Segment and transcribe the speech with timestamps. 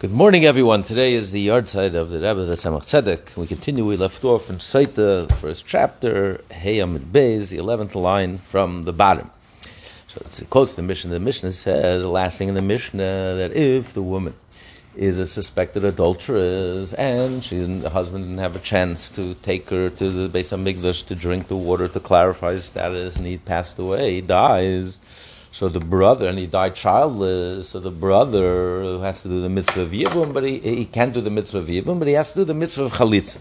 [0.00, 0.82] Good morning, everyone.
[0.82, 3.36] Today is the yahrzeit of the Rebbe, the Tzemach Tzedek.
[3.36, 3.86] We continue.
[3.86, 8.92] We left off in Saita, the first chapter, Heyam Beis, the eleventh line from the
[8.92, 9.30] bottom.
[10.08, 11.12] So it quotes the Mishnah.
[11.12, 14.34] The Mishnah says, the last thing in the Mishnah, that if the woman
[14.96, 19.90] is a suspected adulteress and she the husband didn't have a chance to take her
[19.90, 23.78] to the Beis Hamikdash to drink the water to clarify his status, and he passed
[23.78, 24.98] away, he dies
[25.54, 29.48] so the brother, and he died childless, so the brother who has to do the
[29.48, 32.32] mitzvah of Yibum, but he, he can't do the mitzvah of Yibum, but he has
[32.32, 33.38] to do the mitzvah of Chalitza.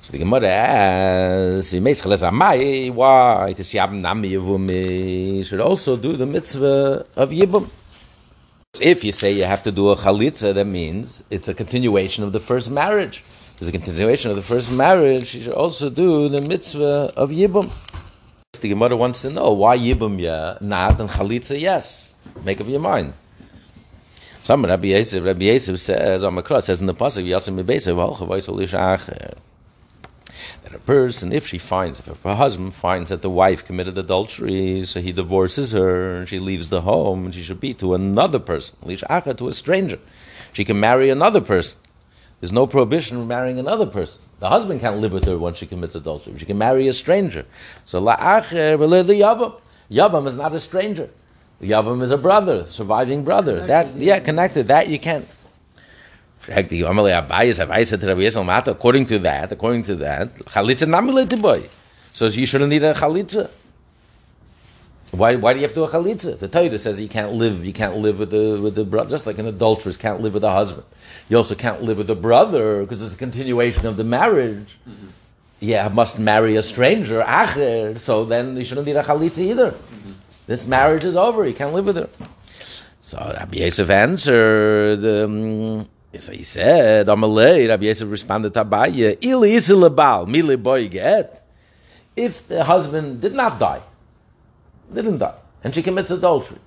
[0.00, 3.54] So the Gemara asks, he makes Chalitza, Amai, why?
[3.56, 7.70] To see Nami Yibum, should also do the mitzvah of Yibum.
[8.80, 12.32] If you say you have to do a Chalitza, that means it's a continuation of
[12.32, 13.22] the first marriage.
[13.60, 17.70] It's a continuation of the first marriage, you should also do the mitzvah of Yibum.
[18.58, 22.14] The Gemara wants to know why Yibum yeah, not and Chalitza yes.
[22.44, 23.12] Make up your mind.
[24.44, 27.56] Some Rabbi Yosef, Rabbi says on Makra says in the pasuk Yasim
[30.62, 34.84] that a person, if she finds, if her husband finds that the wife committed adultery,
[34.84, 38.38] so he divorces her and she leaves the home and she should be to another
[38.38, 39.98] person, to a stranger.
[40.52, 41.78] She can marry another person.
[42.40, 44.22] There's no prohibition of marrying another person.
[44.38, 46.38] The husband can't live with her once she commits adultery.
[46.38, 47.46] She can marry a stranger.
[47.84, 49.60] So la'acher yavam.
[49.90, 51.08] Yavam is not a stranger.
[51.62, 53.66] Yavam is a brother, surviving brother.
[53.66, 54.68] That yeah, connected.
[54.68, 55.26] That you can't.
[56.48, 56.68] According
[59.06, 61.62] to that, according to that, chalitza boy.
[62.12, 63.50] So you shouldn't need a chalitza.
[65.12, 66.38] Why, why do you have to do a chalitza?
[66.38, 69.26] The Torah says you can't live, you can't live with the with the brother, just
[69.26, 70.84] like an adulteress can't live with a husband.
[71.28, 74.76] You also can't live with a brother because it's a continuation of the marriage.
[74.88, 75.06] Mm-hmm.
[75.60, 77.98] Yeah, must marry a stranger, acher.
[77.98, 79.70] So then you shouldn't need a chalitza either.
[79.70, 80.12] Mm-hmm.
[80.46, 81.46] This marriage is over.
[81.46, 82.08] You can't live with her.
[83.00, 85.04] So Rabbi Yosef answered.
[85.04, 85.88] Um,
[86.18, 91.46] so he said, Amalei, Rabbi Yosef responded to Abaye, Ili isilabal, mili boy get.
[92.16, 93.82] If the husband did not die,
[94.92, 96.58] didn't die, and she commits adultery.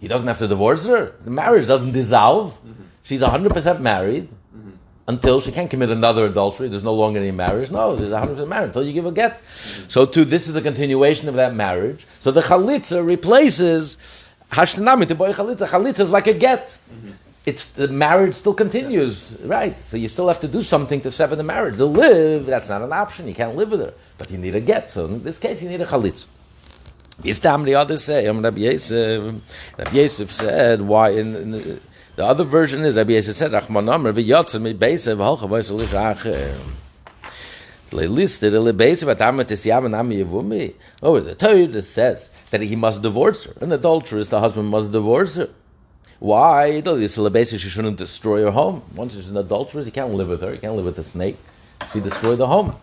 [0.00, 1.12] He doesn't have to divorce her.
[1.20, 2.52] The marriage doesn't dissolve.
[2.52, 2.82] Mm-hmm.
[3.04, 4.70] She's 100% married mm-hmm.
[5.08, 6.68] until she can't commit another adultery.
[6.68, 7.70] There's no longer any marriage.
[7.70, 9.42] No, she's 100% married until you give a get.
[9.42, 9.88] Mm-hmm.
[9.88, 12.06] So, to this is a continuation of that marriage.
[12.20, 13.96] So, the chalitza replaces
[14.50, 15.66] hashtanami the boy chalitza.
[15.66, 16.78] Chalitza is like a get.
[17.46, 19.78] It's the marriage still continues, right?
[19.78, 21.76] So you still have to do something to sever the marriage.
[21.76, 23.28] To live, that's not an option.
[23.28, 24.88] You can't live with her, but you need a get.
[24.88, 26.26] So in this case, you need a chalitza.
[27.22, 28.26] Is the the other say?
[28.26, 29.42] Um, Rabbi Yosef,
[29.78, 31.80] Rabbi Yosef said why in, in the,
[32.16, 36.58] the, other version is Rabbi Yosef said Rachmanam Rabbi Yotzim mi Beisev halcha v'yisolish acher.
[37.92, 40.74] Listed a Beisev atamet isyam and ami yevumi.
[41.02, 43.54] Oh, the Torah says that he must divorce her.
[43.60, 45.48] An adulteress, the husband must divorce her.
[46.18, 46.80] Why?
[46.80, 48.82] She shouldn't destroy her home.
[48.94, 50.52] Once she's an adulteress, he can't live with her.
[50.52, 51.36] He can't live with the snake.
[51.92, 52.76] She destroyed the home.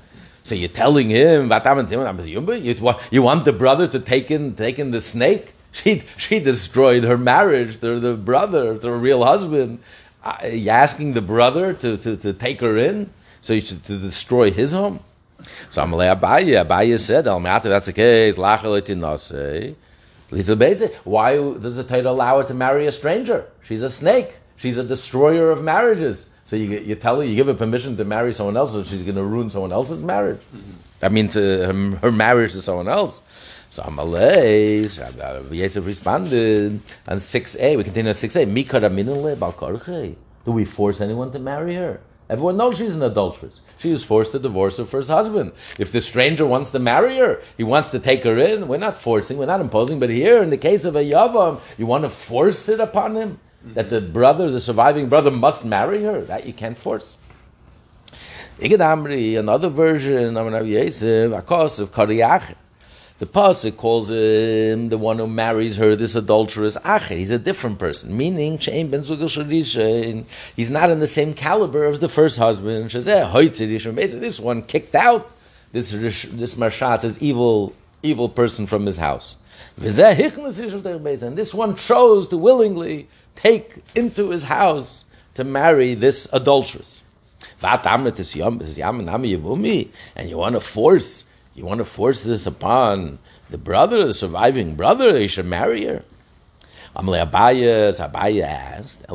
[0.43, 5.53] So you're telling him, you, want the brother to take in, take in the snake?
[5.73, 9.79] She, she destroyed her marriage to the brother, to her real husband.
[10.21, 13.09] Uh, you're asking the brother to, to, to take her in?
[13.39, 14.99] So you should to destroy his home?
[15.69, 18.37] So Amalei Abaye, Abaye said, that's the case,
[21.03, 23.45] why does the Torah allow her to marry a stranger?
[23.63, 24.39] She's a snake.
[24.55, 26.29] She's a destroyer of marriages.
[26.51, 29.03] So you, you tell her, you give her permission to marry someone else, so she's
[29.03, 30.41] going to ruin someone else's marriage.
[30.53, 30.71] Mm-hmm.
[30.99, 33.21] That means uh, her, her, marriage to someone else.
[33.69, 34.83] So Amalei,
[35.49, 42.01] Yosef responded on 6a, we continue on 6a, Do we force anyone to marry her?
[42.29, 43.61] Everyone knows she's an adulteress.
[43.77, 45.53] She is forced to divorce her first husband.
[45.79, 48.67] If the stranger wants to marry her, he wants to take her in.
[48.67, 50.01] We're not forcing, we're not imposing.
[50.01, 53.39] But here, in the case of a yavam, you want to force it upon him
[53.63, 56.21] that the brother, the surviving brother, must marry her.
[56.21, 57.15] That you can't force.
[58.59, 62.55] Another version of Rabbi Yosef, Akos of Kariyach.
[63.19, 67.17] The pasuk calls him the one who marries her, this adulterous acher.
[67.17, 68.71] He's a different person, meaning he's
[70.71, 72.89] not in the same caliber as the first husband.
[72.89, 75.31] This one kicked out
[75.71, 79.35] this this marshat, this evil evil person from his house.
[79.77, 87.01] And this one chose to willingly take into his house to marry this adulteress.
[87.63, 87.89] And
[90.29, 91.25] you want to force,
[91.55, 93.19] you want to force this upon
[93.49, 96.03] the brother, the surviving brother, he should marry her.
[96.95, 99.05] Amalei Abayas, Abaya asked,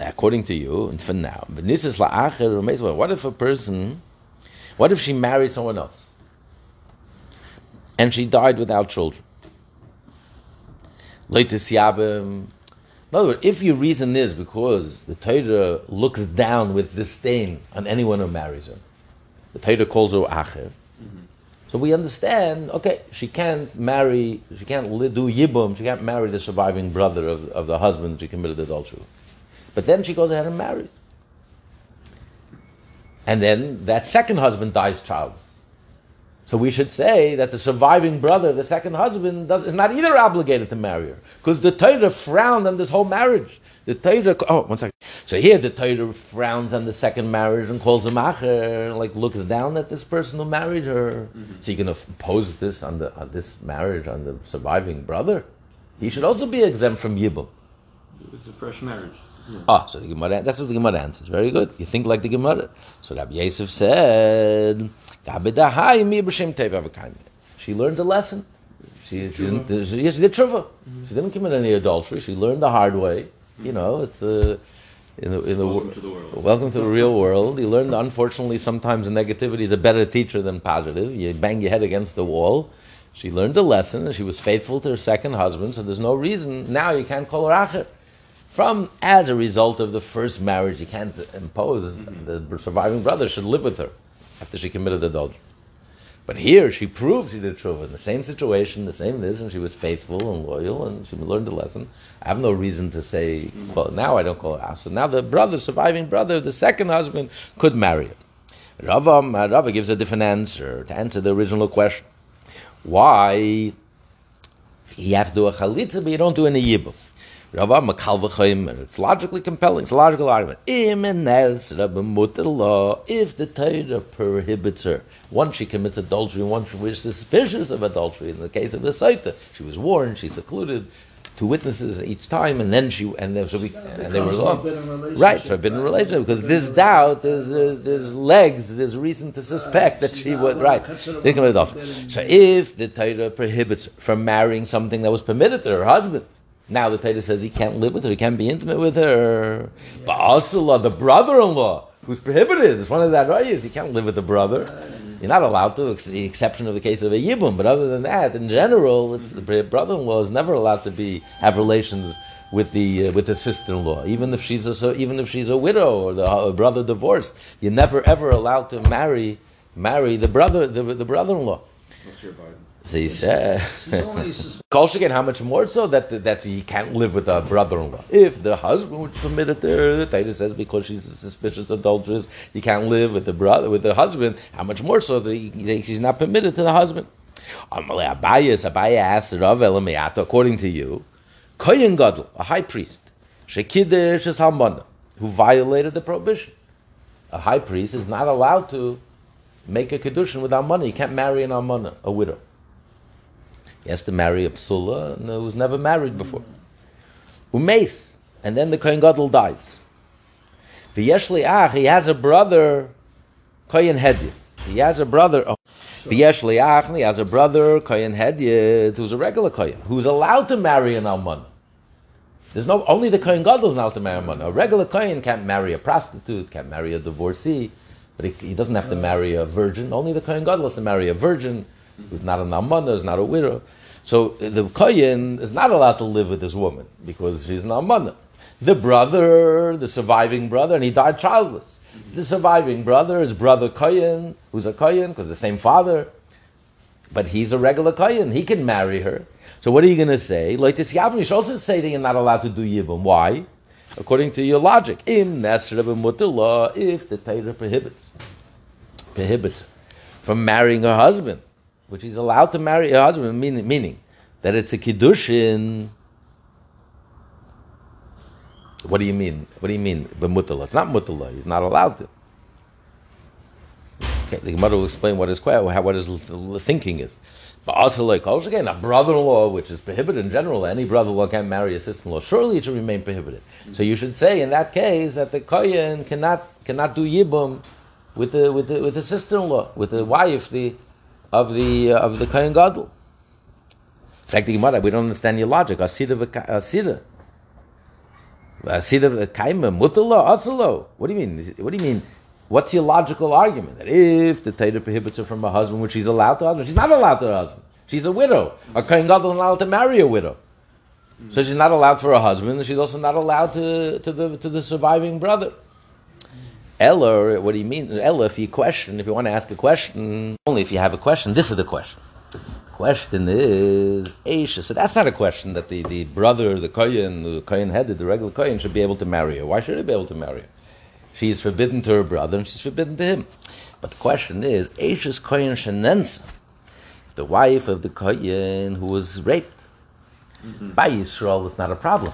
[0.00, 4.02] according to you, and for now, what if a person,
[4.76, 6.10] what if she married someone else?
[7.98, 9.22] And she died without children.
[11.30, 12.48] In um,
[13.12, 17.86] In other words, if your reason is because the Torah looks down with disdain on
[17.86, 18.78] anyone who marries her,
[19.52, 20.70] the Torah calls her acher.
[21.02, 21.18] Mm-hmm.
[21.68, 26.40] So we understand, okay, she can't marry, she can't do yibum, she can't marry the
[26.40, 29.02] surviving brother of, of the husband she committed adultery.
[29.74, 30.90] But then she goes ahead and marries.
[33.26, 35.40] And then that second husband dies childless.
[36.46, 40.16] So we should say that the surviving brother, the second husband, does, is not either
[40.16, 41.18] obligated to marry her.
[41.38, 43.60] Because the Torah frowned on this whole marriage.
[43.84, 44.92] The Torah, oh, one second.
[45.26, 49.38] So here the Torah frowns on the second marriage and calls him acher, like looks
[49.40, 51.28] down at this person who married her.
[51.60, 55.44] So you can impose this on, the, on this marriage on the surviving brother?
[55.98, 57.48] He should also be exempt from Yibum.
[58.32, 59.14] It's a fresh marriage.
[59.68, 61.28] Ah, so the Gemara, that's what the Gemara answers.
[61.28, 61.70] Very good.
[61.78, 62.68] You think like the Gemara.
[63.02, 64.90] So Rabbi Yosef said,
[67.58, 68.46] she learned a lesson.
[69.04, 70.66] She, she, didn't, she, she did tshuva.
[71.08, 72.20] She didn't commit any adultery.
[72.20, 73.26] She learned the hard way.
[73.62, 74.58] You know, it's uh,
[75.18, 76.44] in the in the, Welcome wor- to the world.
[76.44, 77.58] welcome to the real world.
[77.58, 81.14] You learn, unfortunately, sometimes negativity is a better teacher than positive.
[81.14, 82.70] You bang your head against the wall.
[83.12, 85.74] She learned a lesson, and she was faithful to her second husband.
[85.74, 87.86] So there's no reason now you can't call her acher.
[88.48, 93.44] From as a result of the first marriage, you can't impose the surviving brother should
[93.44, 93.90] live with her
[94.40, 95.38] after she committed adultery.
[96.26, 99.52] But here she proved she did tshuva in the same situation, the same this, and
[99.52, 101.88] she was faithful and loyal, and she learned the lesson.
[102.20, 104.90] I have no reason to say, well, now I don't call her asa.
[104.90, 108.14] Now the brother, surviving brother, the second husband, could marry her.
[108.82, 112.06] Rava, Rava gives a different answer to answer the original question.
[112.82, 113.72] Why
[114.96, 116.94] you have to do a chalitza, but you don't do any yibum?
[117.56, 119.84] Rava makal v'choyim, and it's logically compelling.
[119.84, 120.58] It's a logical argument.
[120.66, 126.76] Im enes Rabbi mutar if the Torah prohibits her, once she commits adultery, once she
[126.76, 128.28] was suspicious of adultery.
[128.28, 130.88] In the case of the Saita, she was warned, she's secluded,
[131.38, 135.16] two witnesses each time, and then she and then so we and they were long.
[135.16, 140.10] Right, forbidden relationship because there's doubt, there's, there's, there's legs, there's reason to suspect that
[140.10, 140.84] she's she was right.
[141.22, 141.86] They committed adultery.
[141.86, 146.26] So if the Torah prohibits from marrying something that was permitted to her husband,
[146.68, 149.70] now the Torah says he can't live with her, he can't be intimate with her.
[150.04, 154.14] But also the brother-in-law, who's prohibited, it's one of that rayas, he can't live with
[154.14, 154.64] the brother.
[155.20, 157.56] You're not allowed to, the exception of the case of a yibum.
[157.56, 161.56] But other than that, in general, it's the brother-in-law is never allowed to be have
[161.56, 162.14] relations
[162.52, 165.98] with the uh, with the sister-in-law, even if she's a even if she's a widow
[166.00, 167.36] or the uh, brother divorced.
[167.60, 169.38] You're never ever allowed to marry
[169.74, 171.60] marry the brother the, the brother-in-law.
[172.04, 172.34] What's your?
[172.86, 173.60] So he said.
[173.84, 177.26] She's only sus- Kol Sheken, how much more so that that he can't live with
[177.28, 178.04] a brother-in-law?
[178.10, 182.28] If the husband would permit it there, the Torah says because she's a suspicious adulteress,
[182.52, 184.36] he can't live with the brother with the husband.
[184.52, 187.08] How much more so that he, that she's not permitted to the husband?
[187.72, 189.60] Um, Abaya asked Rav
[190.18, 191.04] according to you,
[191.58, 193.00] Kohen Gadol, a high priest,
[193.48, 194.84] Shekidesh almana,
[195.18, 196.52] who violated the prohibition.
[197.32, 199.00] A high priest is not allowed to
[199.66, 200.86] make a kedushin without money.
[200.86, 202.38] He can't marry an almana, a widow.
[203.86, 206.42] He has to marry a psula who's never married before.
[207.54, 209.76] Umeis, and then the Kohen Gadol dies.
[210.96, 212.88] V'yesh li'ach, he has a brother,
[213.68, 214.32] Kohen Hedyot.
[214.66, 215.54] He has a brother, oh,
[216.02, 220.56] V'yesh li'ach, he has a brother, Kohen Hedyot, who's a regular Kohen, who's allowed to
[220.56, 221.44] marry an almana.
[222.54, 224.46] There's no, only the Kohen Gadol is allowed to marry a almana.
[224.46, 227.70] A regular Kohen can't marry a prostitute, can't marry a divorcee,
[228.16, 229.92] but he, he doesn't have to marry a virgin.
[229.92, 231.66] Only the Kohen Gadol has to marry a virgin
[232.10, 233.62] who's not an almana, who's not a widow.
[234.06, 238.14] So the Kohen is not allowed to live with this woman because she's an almana.
[238.62, 241.80] The brother, the surviving brother, and he died childless.
[242.14, 246.08] The surviving brother is brother Kohen, who's a Kohen because the same father,
[247.12, 248.30] but he's a regular Kohen.
[248.30, 249.26] He can marry her.
[249.60, 250.56] So what are you going to say?
[250.56, 253.00] Like this Yavim, you should also say that you're not allowed to do Yibum.
[253.00, 253.44] Why?
[253.98, 258.10] According to your logic, im if the Torah prohibits
[259.14, 259.64] prohibits
[260.22, 261.40] from marrying her husband,
[261.88, 263.98] which he's allowed to marry her husband, meaning, meaning
[264.42, 265.88] that it's a kiddushin.
[268.88, 269.46] What do you mean?
[269.60, 270.64] What do you mean b'mutala?
[270.64, 271.34] It's not mutala.
[271.34, 272.08] He's not allowed to.
[274.26, 276.06] Okay, the Gemara will explain what his what his
[276.62, 277.14] thinking is.
[277.64, 281.48] But also, like also again, a brother-in-law, which is prohibited in general, any brother-in-law can't
[281.48, 282.20] marry a sister-in-law.
[282.20, 283.42] Surely it should remain prohibited.
[283.72, 287.62] So you should say in that case that the kohen cannot cannot do yibum
[288.14, 290.74] with the with the with the sister-in-law, with the wife the
[291.40, 292.84] of the uh, of the kohen gadol.
[292.84, 295.78] In fact, the Gemara, we don't understand your logic.
[295.78, 297.00] Asida asida.
[298.64, 300.86] Asida kaima mutala asalo.
[300.96, 301.54] What do you mean?
[301.58, 302.02] What do you mean?
[302.48, 303.78] What's your logical argument?
[303.78, 306.68] That if the Torah prohibits her from her husband, which she's allowed to her husband,
[306.68, 307.62] she's not allowed to her husband.
[307.86, 308.54] She's a widow.
[308.74, 310.36] A kohen gadol is allowed to marry a widow.
[311.30, 314.36] So she's not allowed for her husband, and she's also not allowed to, to, the,
[314.36, 315.52] to the surviving brother.
[316.78, 317.90] Ella, what do you mean?
[317.98, 320.92] Ella, if you question, if you want to ask a question, only if you have
[320.92, 321.98] a question, this is the question.
[322.72, 324.62] Question is, Aisha.
[324.62, 328.04] So that's not a question that the, the brother, the Kohen, the Kohen Hedyot, the
[328.04, 329.46] regular Kohen, should be able to marry her.
[329.46, 330.48] Why should he be able to marry her?
[331.16, 333.26] She's forbidden to her brother, and she's forbidden to him.
[333.80, 336.20] But the question is, Aisha's Kohen Shenensa,
[337.14, 339.62] the wife of the Kohen who was raped,
[340.60, 342.12] by Yisrael, it's not a problem.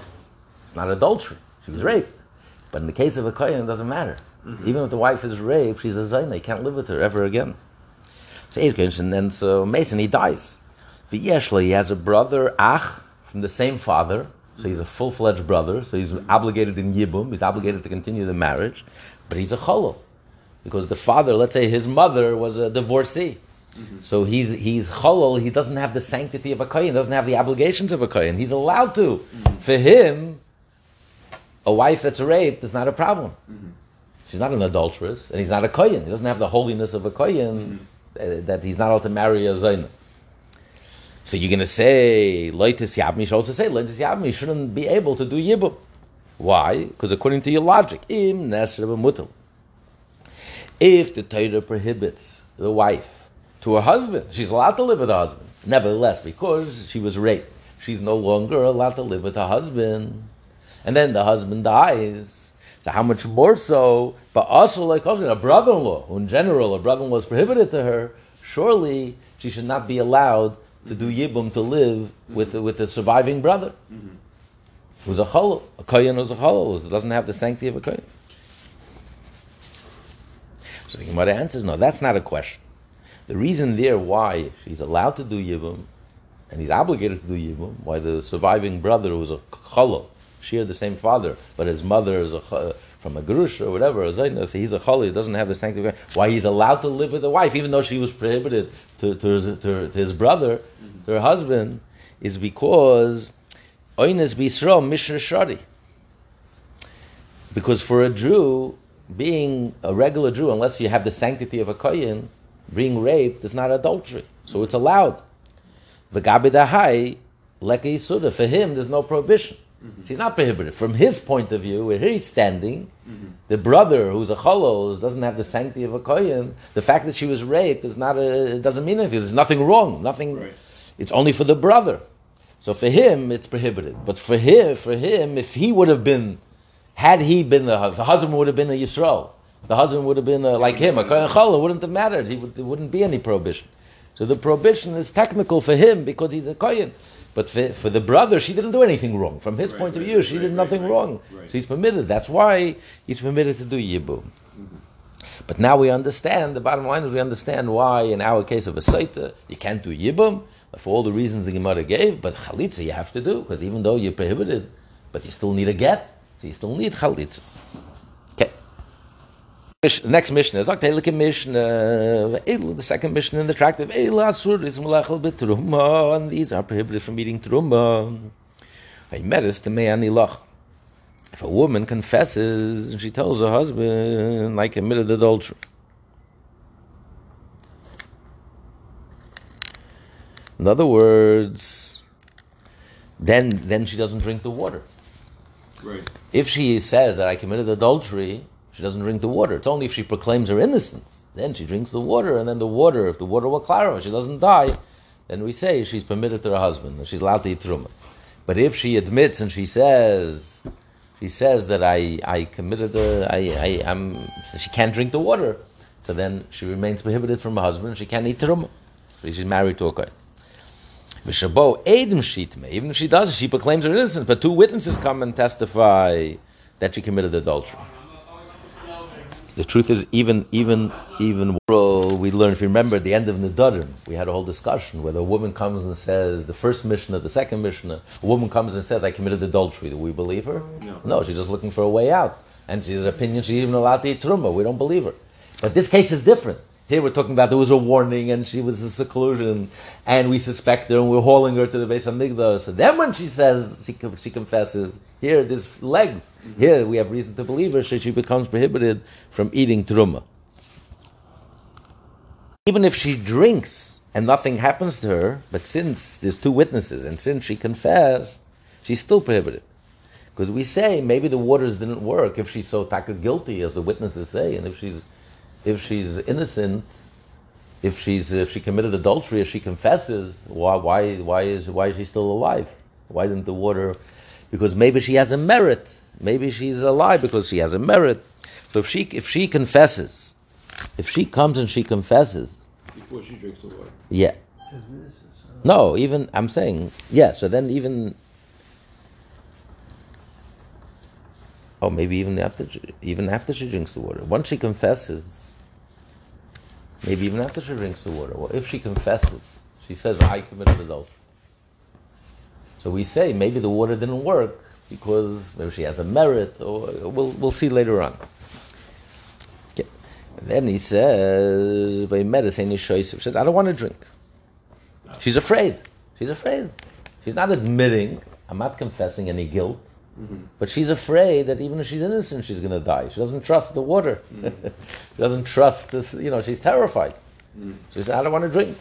[0.63, 1.37] It's not adultery.
[1.65, 2.17] She was raped.
[2.71, 4.15] But in the case of a Kohen, it doesn't matter.
[4.65, 6.35] Even if the wife is raped, she's a Zaina.
[6.35, 7.55] You can't live with her ever again.
[8.49, 10.57] So and then so Mason, he dies.
[11.11, 14.27] V'yeshla, he has a brother, Ach, from the same father.
[14.57, 15.83] So he's a full-fledged brother.
[15.83, 17.31] So he's obligated in Yibum.
[17.31, 18.85] He's obligated to continue the marriage.
[19.27, 19.97] But he's a Cholol.
[20.63, 23.37] Because the father, let's say his mother was a divorcee.
[23.71, 24.01] Mm-hmm.
[24.01, 25.41] So he's he's cholol.
[25.41, 26.93] He doesn't have the sanctity of a kohen.
[26.93, 28.37] Doesn't have the obligations of a kohen.
[28.37, 29.17] He's allowed to.
[29.17, 29.57] Mm-hmm.
[29.57, 30.39] For him,
[31.65, 33.31] a wife that's raped is not a problem.
[33.51, 33.69] Mm-hmm.
[34.33, 36.05] She's not an adulteress, and he's not a kohen.
[36.05, 37.85] He doesn't have the holiness of a kohen
[38.19, 39.87] uh, that he's not allowed to marry a zayna.
[41.23, 43.27] So you're going to say loitis yabmi.
[43.27, 45.75] Should also say loitis yabmi shouldn't be able to do yibum.
[46.39, 46.85] Why?
[46.85, 49.27] Because according to your logic, im mutal.
[50.79, 53.07] If the Torah prohibits the wife
[53.61, 54.25] to her husband.
[54.31, 55.47] She's allowed to live with her husband.
[55.63, 60.23] Nevertheless, because she was raped, she's no longer allowed to live with her husband.
[60.83, 62.42] And then the husband dies.
[62.83, 64.15] So how much more so?
[64.33, 68.11] But also like a brother-in-law, who in general a brother-in-law is prohibited to her,
[68.43, 73.41] surely she should not be allowed to do yibum to live with with the surviving
[73.41, 74.15] brother, mm-hmm.
[75.05, 77.81] who's a cholol, a kohen who's a cholol, who doesn't have the sanctity of a
[77.81, 78.03] kohen.
[80.93, 82.61] So the Gemara answers, no, that's not a question.
[83.27, 85.85] The reason there why she's allowed to do Yibum,
[86.51, 89.39] and he's obligated to do Yibum, why the surviving brother who was a
[89.73, 90.09] Cholo,
[90.43, 94.11] shared the same father, but his mother is a, uh, from a Gerush or whatever,
[94.13, 97.23] so he's a Cholo, he doesn't have the sanctity, why he's allowed to live with
[97.23, 100.61] a wife, even though she was prohibited to, to, his, to, to his brother,
[101.05, 101.79] to her husband,
[102.21, 103.31] is because
[103.97, 105.59] Oines Bisro Mishra Shari.
[107.53, 108.77] Because for a Jew,
[109.15, 112.29] being a regular Jew, unless you have the sanctity of a Kohen,
[112.73, 115.21] being raped is not adultery, so it's allowed.
[116.11, 117.17] The gabidahai
[117.63, 118.31] leka yisuda.
[118.31, 119.57] For him, there's no prohibition.
[119.83, 120.05] Mm-hmm.
[120.05, 120.73] She's not prohibited.
[120.73, 123.27] From his point of view, where he's standing, mm-hmm.
[123.47, 126.55] the brother who's a cholos doesn't have the sanctity of a kohen.
[126.73, 129.19] The fact that she was raped is not a, it doesn't mean anything.
[129.19, 130.01] There's nothing wrong.
[130.01, 130.39] Nothing.
[130.39, 130.53] Right.
[130.97, 131.99] It's only for the brother.
[132.61, 134.05] So for him, it's prohibited.
[134.05, 136.37] But for him, for him, if he would have been,
[136.95, 139.31] had he been the, the husband would have been a Yisrael
[139.67, 142.27] the husband would have been uh, like him, a kohen challah, wouldn't have mattered.
[142.27, 143.67] He would, there wouldn't be any prohibition.
[144.13, 146.93] So the prohibition is technical for him because he's a kohen.
[147.35, 149.39] But for, for the brother, she didn't do anything wrong.
[149.39, 151.19] From his right, point of view, she right, did nothing wrong.
[151.47, 152.07] So he's permitted.
[152.07, 152.75] That's why
[153.07, 154.21] he's permitted to do yibum.
[154.21, 154.77] Mm-hmm.
[155.47, 158.77] But now we understand, the bottom line is we understand why, in our case of
[158.77, 160.43] a Saita, you can't do Yibum,
[160.77, 163.83] for all the reasons the Gemara gave, but Chalitza you have to do, because even
[163.83, 164.69] though you're prohibited,
[165.11, 166.09] but you still need a get,
[166.39, 167.41] so you still need Chalitza.
[169.83, 170.93] Next Mishnah is okay.
[170.93, 172.39] Look at Mishnah.
[172.45, 178.17] The second Mishnah in the tract of Betruma, and these are prohibited from eating truma.
[179.11, 180.37] I met us to me anilach.
[181.33, 185.57] If a woman confesses and she tells her husband, "I committed adultery,"
[190.57, 192.03] in other words,
[193.19, 194.81] then then she doesn't drink the water.
[195.83, 196.09] Right.
[196.31, 199.55] If she says that I committed adultery she doesn't drink the water.
[199.55, 201.23] It's only if she proclaims her innocence.
[201.35, 204.11] Then she drinks the water, and then the water, if the water will clarify, she
[204.11, 204.75] doesn't die,
[205.27, 207.89] then we say she's permitted to her husband, and she's allowed to eat truma.
[208.45, 210.63] But if she admits and she says,
[211.19, 214.27] she says that I, I committed the, I, I, am,
[214.57, 215.57] she can't drink the water,
[216.03, 218.69] so then she remains prohibited from her husband, she can't eat truma.
[219.21, 220.09] So she's married to a kohen.
[221.25, 226.33] Even if she does, she proclaims her innocence, but two witnesses come and testify
[226.79, 227.79] that she committed adultery.
[229.55, 232.53] The truth is, even even even world we learn.
[232.53, 235.23] If you remember, at the end of Nedarim, we had a whole discussion whether a
[235.23, 239.03] woman comes and says the first Mishnah, the second Mishnah, a woman comes and says,
[239.03, 240.63] "I committed adultery." Do we believe her?
[240.81, 241.01] No.
[241.05, 244.09] No, she's just looking for a way out, and she's opinion she's even allowed to
[244.09, 244.51] eat truma.
[244.51, 245.13] We don't believe her.
[245.61, 246.57] But this case is different.
[246.93, 249.71] Here we're talking about there was a warning and she was in seclusion
[250.05, 252.59] and we suspect her and we're hauling her to the Beis Hamikdash.
[252.59, 256.29] So then when she says, she, she confesses, here there's legs.
[256.59, 260.21] Here we have reason to believe her so she becomes prohibited from eating truma.
[262.67, 267.19] Even if she drinks and nothing happens to her, but since there's two witnesses and
[267.19, 268.39] since she confessed,
[268.83, 269.63] she's still prohibited.
[270.25, 273.81] Because we say maybe the waters didn't work if she's so taka guilty, as the
[273.81, 275.01] witnesses say, and if she's
[275.65, 276.83] if she's innocent,
[277.81, 281.97] if she's if she committed adultery, if she confesses, why why why is why is
[281.97, 282.69] she still alive?
[283.09, 283.95] Why didn't the water?
[284.51, 285.99] Because maybe she has a merit.
[286.19, 288.23] Maybe she's alive because she has a merit.
[288.69, 290.35] So if she if she confesses,
[290.97, 292.57] if she comes and she confesses,
[292.95, 293.89] Before she drinks the water.
[294.09, 294.35] yeah.
[295.63, 297.33] No, even I'm saying yeah.
[297.33, 298.15] So then even
[301.81, 302.67] oh maybe even after
[303.01, 305.52] even after she drinks the water, once she confesses,
[307.05, 310.79] maybe even after she drinks the water, well, if she confesses, she says I committed
[310.79, 311.13] adultery.
[312.79, 316.91] So we say maybe the water didn't work because maybe she has a merit, or
[317.09, 318.17] we'll we'll see later on.
[319.71, 319.87] Okay.
[320.41, 323.95] Then he says, "By medicine, he says, I don't want to drink."
[325.19, 325.79] She's afraid.
[326.19, 326.69] She's afraid.
[327.23, 328.21] She's not admitting.
[328.49, 329.79] I'm not confessing any guilt.
[330.19, 330.37] Mm-hmm.
[330.59, 333.09] But she's afraid that even if she's innocent, she's going to die.
[333.09, 334.21] She doesn't trust the water.
[334.33, 334.67] Mm-hmm.
[335.15, 336.13] she doesn't trust this.
[336.13, 337.13] You know, she's terrified.
[337.57, 337.73] Mm-hmm.
[337.89, 338.77] She says, I don't want to drink.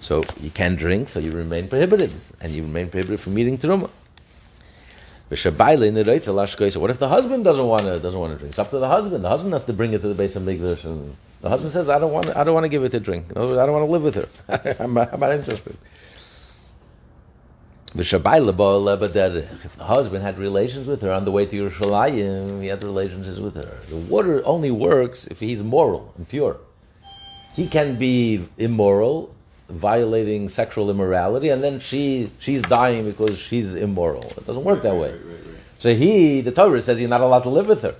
[0.00, 2.10] So you can't drink, so you remain prohibited.
[2.40, 3.90] And you remain prohibited from eating truma.
[5.34, 5.50] So
[6.80, 8.50] what if the husband doesn't want to doesn't want to drink?
[8.50, 9.24] It's up to the husband.
[9.24, 11.98] The husband has to bring it to the Beis Hamikdash, and the husband says, "I
[11.98, 12.36] don't want.
[12.36, 13.30] I don't want to give it to drink.
[13.30, 14.28] In other words, I don't want to live with her.
[14.84, 15.76] I'm, not, I'm not interested."
[17.94, 23.38] If the husband had relations with her on the way to Yerushalayim, he had relations
[23.38, 23.78] with her.
[23.90, 26.56] The water only works if he's moral and pure.
[27.54, 29.34] He can be immoral,
[29.68, 34.24] violating sexual immorality, and then she she's dying because she's immoral.
[34.38, 35.12] It doesn't work that way.
[35.12, 35.60] Right, right, right.
[35.78, 37.94] So he, the Torah says, you're not allowed to live with her.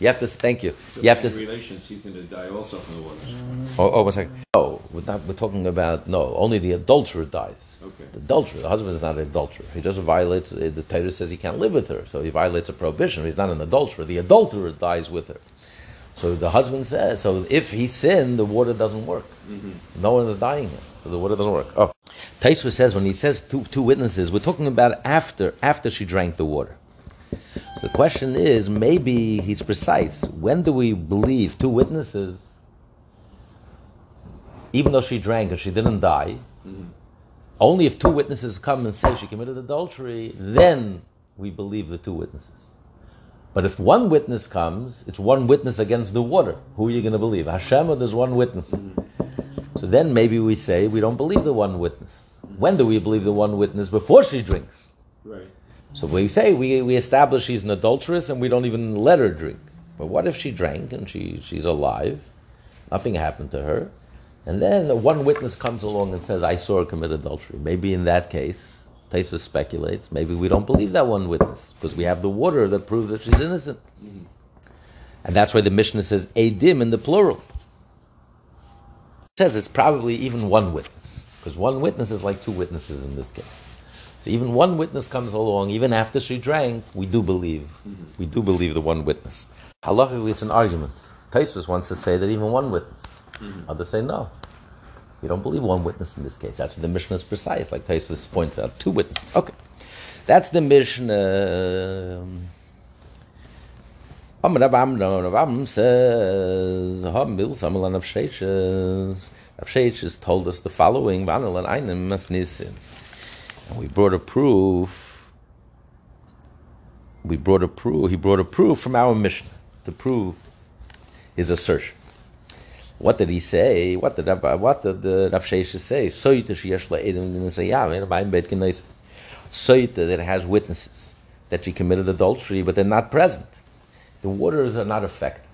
[0.00, 0.26] You have to.
[0.26, 0.74] Thank you.
[0.94, 1.28] So You have to.
[1.28, 3.78] relations, he's going to die also from the water.
[3.78, 4.32] Oh, oh, one second.
[4.52, 5.20] No, we're not.
[5.26, 6.34] We're talking about no.
[6.34, 7.71] Only the adulterer dies.
[7.84, 8.04] Okay.
[8.12, 8.60] The adulterer.
[8.60, 9.66] The husband is not an adulterer.
[9.74, 10.50] He just violates.
[10.50, 13.24] The Torah says he can't live with her, so he violates a prohibition.
[13.24, 14.04] He's not an adulterer.
[14.04, 15.40] The adulterer dies with her.
[16.14, 17.20] So the husband says.
[17.20, 19.24] So if he sinned, the water doesn't work.
[19.48, 20.02] Mm-hmm.
[20.02, 20.68] No one is dying.
[20.68, 21.66] here, So the water doesn't work.
[21.76, 21.92] Oh,
[22.40, 26.36] Taisva says when he says two two witnesses, we're talking about after after she drank
[26.36, 26.76] the water.
[27.32, 30.24] So the question is, maybe he's precise.
[30.24, 32.46] When do we believe two witnesses,
[34.72, 36.38] even though she drank and she didn't die?
[36.66, 36.84] Mm-hmm.
[37.62, 41.00] Only if two witnesses come and say she committed adultery, then
[41.36, 42.50] we believe the two witnesses.
[43.54, 46.56] But if one witness comes, it's one witness against the water.
[46.74, 47.46] Who are you going to believe?
[47.46, 48.74] Hashem or there's one witness?
[49.76, 52.36] So then maybe we say we don't believe the one witness.
[52.58, 53.90] When do we believe the one witness?
[53.90, 54.90] Before she drinks.
[55.24, 55.46] Right.
[55.92, 59.30] So we say we, we establish she's an adulteress and we don't even let her
[59.30, 59.60] drink.
[59.98, 62.24] But what if she drank and she, she's alive?
[62.90, 63.92] Nothing happened to her.
[64.46, 67.58] And then the one witness comes along and says, I saw her commit adultery.
[67.58, 72.04] Maybe in that case, Taisa speculates, maybe we don't believe that one witness because we
[72.04, 73.78] have the water that proves that she's innocent.
[74.02, 74.24] Mm-hmm.
[75.24, 77.42] And that's why the Mishnah says Adim in the plural.
[79.22, 83.14] It says it's probably even one witness because one witness is like two witnesses in
[83.14, 83.80] this case.
[84.22, 87.68] So even one witness comes along, even after she drank, we do believe.
[87.86, 88.04] Mm-hmm.
[88.18, 89.46] We do believe the one witness.
[89.84, 90.92] Halachically, it's an argument.
[91.30, 93.11] Taisvus wants to say that even one witness.
[93.42, 93.70] Mm-hmm.
[93.70, 94.30] Others say no.
[95.20, 96.56] We don't believe one witness in this case.
[96.56, 98.78] That's the Mishnah is precise, like Taisvus points out.
[98.78, 99.36] Two witnesses.
[99.36, 99.52] Okay.
[100.26, 102.26] That's the Mishnah.
[104.44, 107.36] Am Rav says, Rav
[110.20, 111.28] told us the following.
[113.68, 115.32] And we brought a proof.
[117.24, 118.10] We brought a proof.
[118.10, 119.50] He brought a proof from our Mishnah
[119.84, 120.34] to prove
[121.36, 121.96] his assertion.
[123.02, 123.96] What did he say?
[123.96, 126.06] What did what did the Rav Sheshes say?
[126.06, 128.82] Soita sheyesh la'edim l'nisayam, in a Beit Knesset.
[129.50, 131.12] Soita that has witnesses
[131.48, 133.48] that she committed adultery, but they're not present.
[134.20, 135.50] The waters are not effective.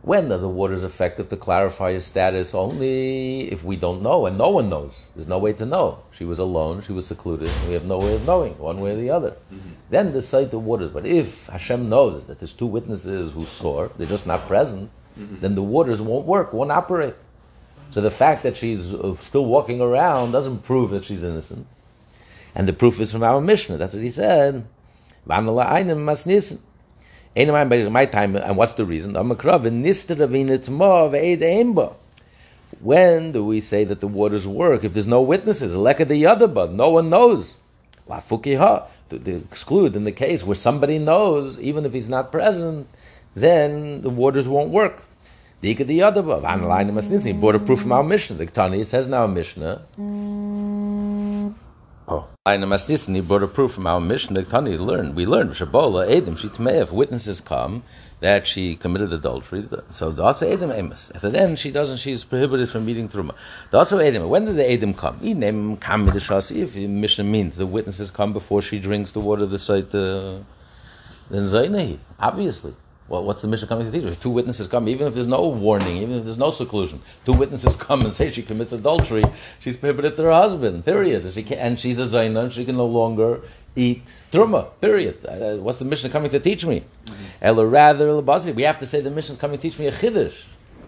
[0.00, 2.54] When are the waters effective to clarify his status?
[2.54, 5.12] Only if we don't know, and no one knows.
[5.14, 5.98] There's no way to know.
[6.12, 8.96] She was alone, she was secluded, we have no way of knowing, one way or
[8.96, 9.32] the other.
[9.52, 9.68] Mm-hmm.
[9.90, 10.92] Then decide the waters.
[10.92, 15.54] But if Hashem knows that there's two witnesses who saw, they're just not present, then
[15.54, 17.14] the waters won't work, won't operate.
[17.90, 21.66] So the fact that she's uh, still walking around doesn't prove that she's innocent.
[22.54, 23.76] And the proof is from our Mishnah.
[23.78, 24.66] That's what he said.
[25.26, 25.36] My
[28.06, 29.12] time, and what's the reason?
[32.80, 35.74] When do we say that the waters work if there's no witnesses?
[35.76, 37.56] Leka the yadaba, no one knows.
[38.08, 42.88] To, to exclude in the case where somebody knows, even if he's not present,
[43.34, 45.02] then the waters won't work.
[45.62, 47.40] Dika the yadaba, vanalaina masnisin.
[47.40, 48.36] Brought a proof from our Mishnah.
[48.36, 49.82] The Tani, it says in our Mishnah.
[49.96, 51.54] Mm.
[52.10, 55.14] Oh, Eine Masnissen, he brought a proof from our Mishnah The Tani learned.
[55.14, 57.82] We learned, Shabola, Edom, she if witnesses come
[58.20, 59.68] that she committed adultery.
[59.90, 61.12] So the also Edom Amos.
[61.18, 63.34] So then she doesn't, she's prohibited from eating Truma.
[63.70, 65.18] The also Edom, when did the Edom come?
[65.22, 70.44] If Mishnah means the witnesses come before she drinks the water of the site, then
[71.30, 72.74] Zainahi, obviously.
[73.08, 74.04] Well, what's the Mishnah coming to teach?
[74.04, 77.32] If two witnesses come, even if there's no warning, even if there's no seclusion, two
[77.32, 79.24] witnesses come and say she commits adultery,
[79.60, 81.32] she's prohibited to her husband, period.
[81.32, 83.40] She can, and she's a Zaina, and she can no longer
[83.74, 85.24] eat truma, period.
[85.24, 86.84] Uh, what's the Mishnah coming to teach me?
[87.06, 87.60] Mm-hmm.
[87.60, 88.20] rather,
[88.52, 90.34] we have to say the Mishnah is coming to teach me a chiddush,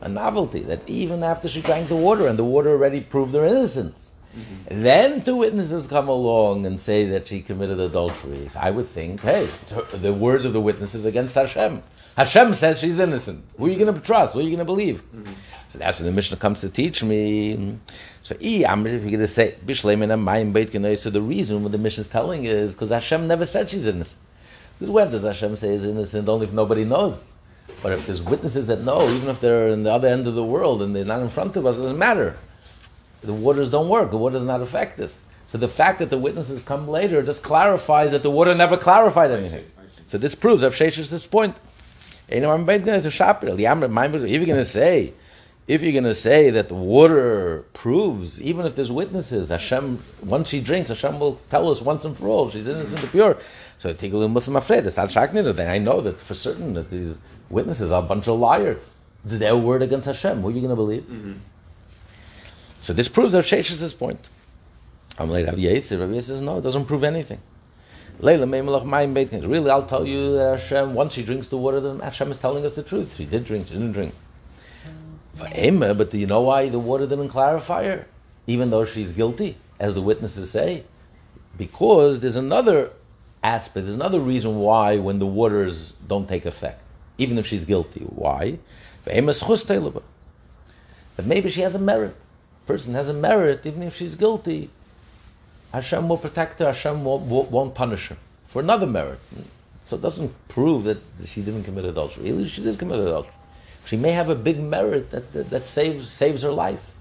[0.03, 3.47] a novelty, that even after she drank the water, and the water already proved her
[3.47, 4.83] innocence, Mm-hmm.
[4.83, 8.49] Then two witnesses come along and say that she committed adultery.
[8.55, 9.49] I would think, hey,
[9.93, 11.83] the words of the witnesses against Hashem.
[12.21, 13.43] Hashem says she's innocent.
[13.57, 14.35] Who are you going to trust?
[14.35, 15.03] Who are you going to believe?
[15.11, 15.33] Mm-hmm.
[15.71, 17.79] So that's when the Mishnah comes to teach me.
[18.23, 18.37] So,
[18.69, 23.27] I'm going to say, so the reason what the Mishnah is telling is because Hashem
[23.27, 24.21] never said she's innocent.
[24.79, 26.29] Because when does Hashem say is innocent?
[26.29, 27.27] Only if nobody knows.
[27.83, 30.45] But if there's witnesses that know, even if they're in the other end of the
[30.45, 32.37] world and they're not in front of us, it doesn't matter.
[33.23, 34.11] The waters don't work.
[34.11, 35.17] The water is not effective.
[35.47, 39.31] So the fact that the witnesses come later just clarifies that the water never clarified
[39.31, 39.65] anything.
[40.05, 41.57] So this proves Rav Shesh's point.
[42.31, 42.59] If you're
[44.47, 45.13] going to say,
[45.67, 50.61] if you're going to say that water proves, even if there's witnesses, Hashem, once she
[50.61, 53.37] drinks, Hashem will tell us once and for all she's innocent and pure.
[53.79, 54.87] So Tigalim Muslim afraid.
[54.87, 55.55] It's not shaknir.
[55.55, 57.17] Then I know that for certain that these
[57.49, 58.95] witnesses are a bunch of liars.
[59.25, 60.41] It's their word against Hashem.
[60.41, 61.03] Who are you going to believe?
[61.03, 61.35] Mm-hmm.
[62.81, 64.29] So this proves Rav Shesh's point.
[65.19, 66.01] I'm like Rav Yisrael.
[66.01, 67.41] Rav Yisrael says no, it doesn't prove anything.
[68.23, 72.67] Really, I'll tell you that Hashem, once she drinks the water, then Hashem is telling
[72.67, 73.17] us the truth.
[73.17, 74.15] She did drink, she didn't drink.
[75.39, 78.07] But do you know why the water didn't clarify her?
[78.47, 80.85] Even though she's guilty, as the witnesses say.
[81.57, 82.93] Because there's another
[83.43, 86.83] aspect, there's another reason why when the waters don't take effect,
[87.17, 88.01] even if she's guilty.
[88.01, 88.59] Why?
[89.05, 89.25] That
[91.25, 92.17] maybe she has a merit.
[92.67, 94.69] person has a merit, even if she's guilty,
[95.73, 99.21] Hashem will protect her, Hashem won't, won't punish her for another merit.
[99.85, 102.25] So it doesn't prove that she didn't commit adultery.
[102.25, 103.33] Really, she did commit adultery.
[103.87, 106.95] She may have a big merit that, that, that, saves, saves her life.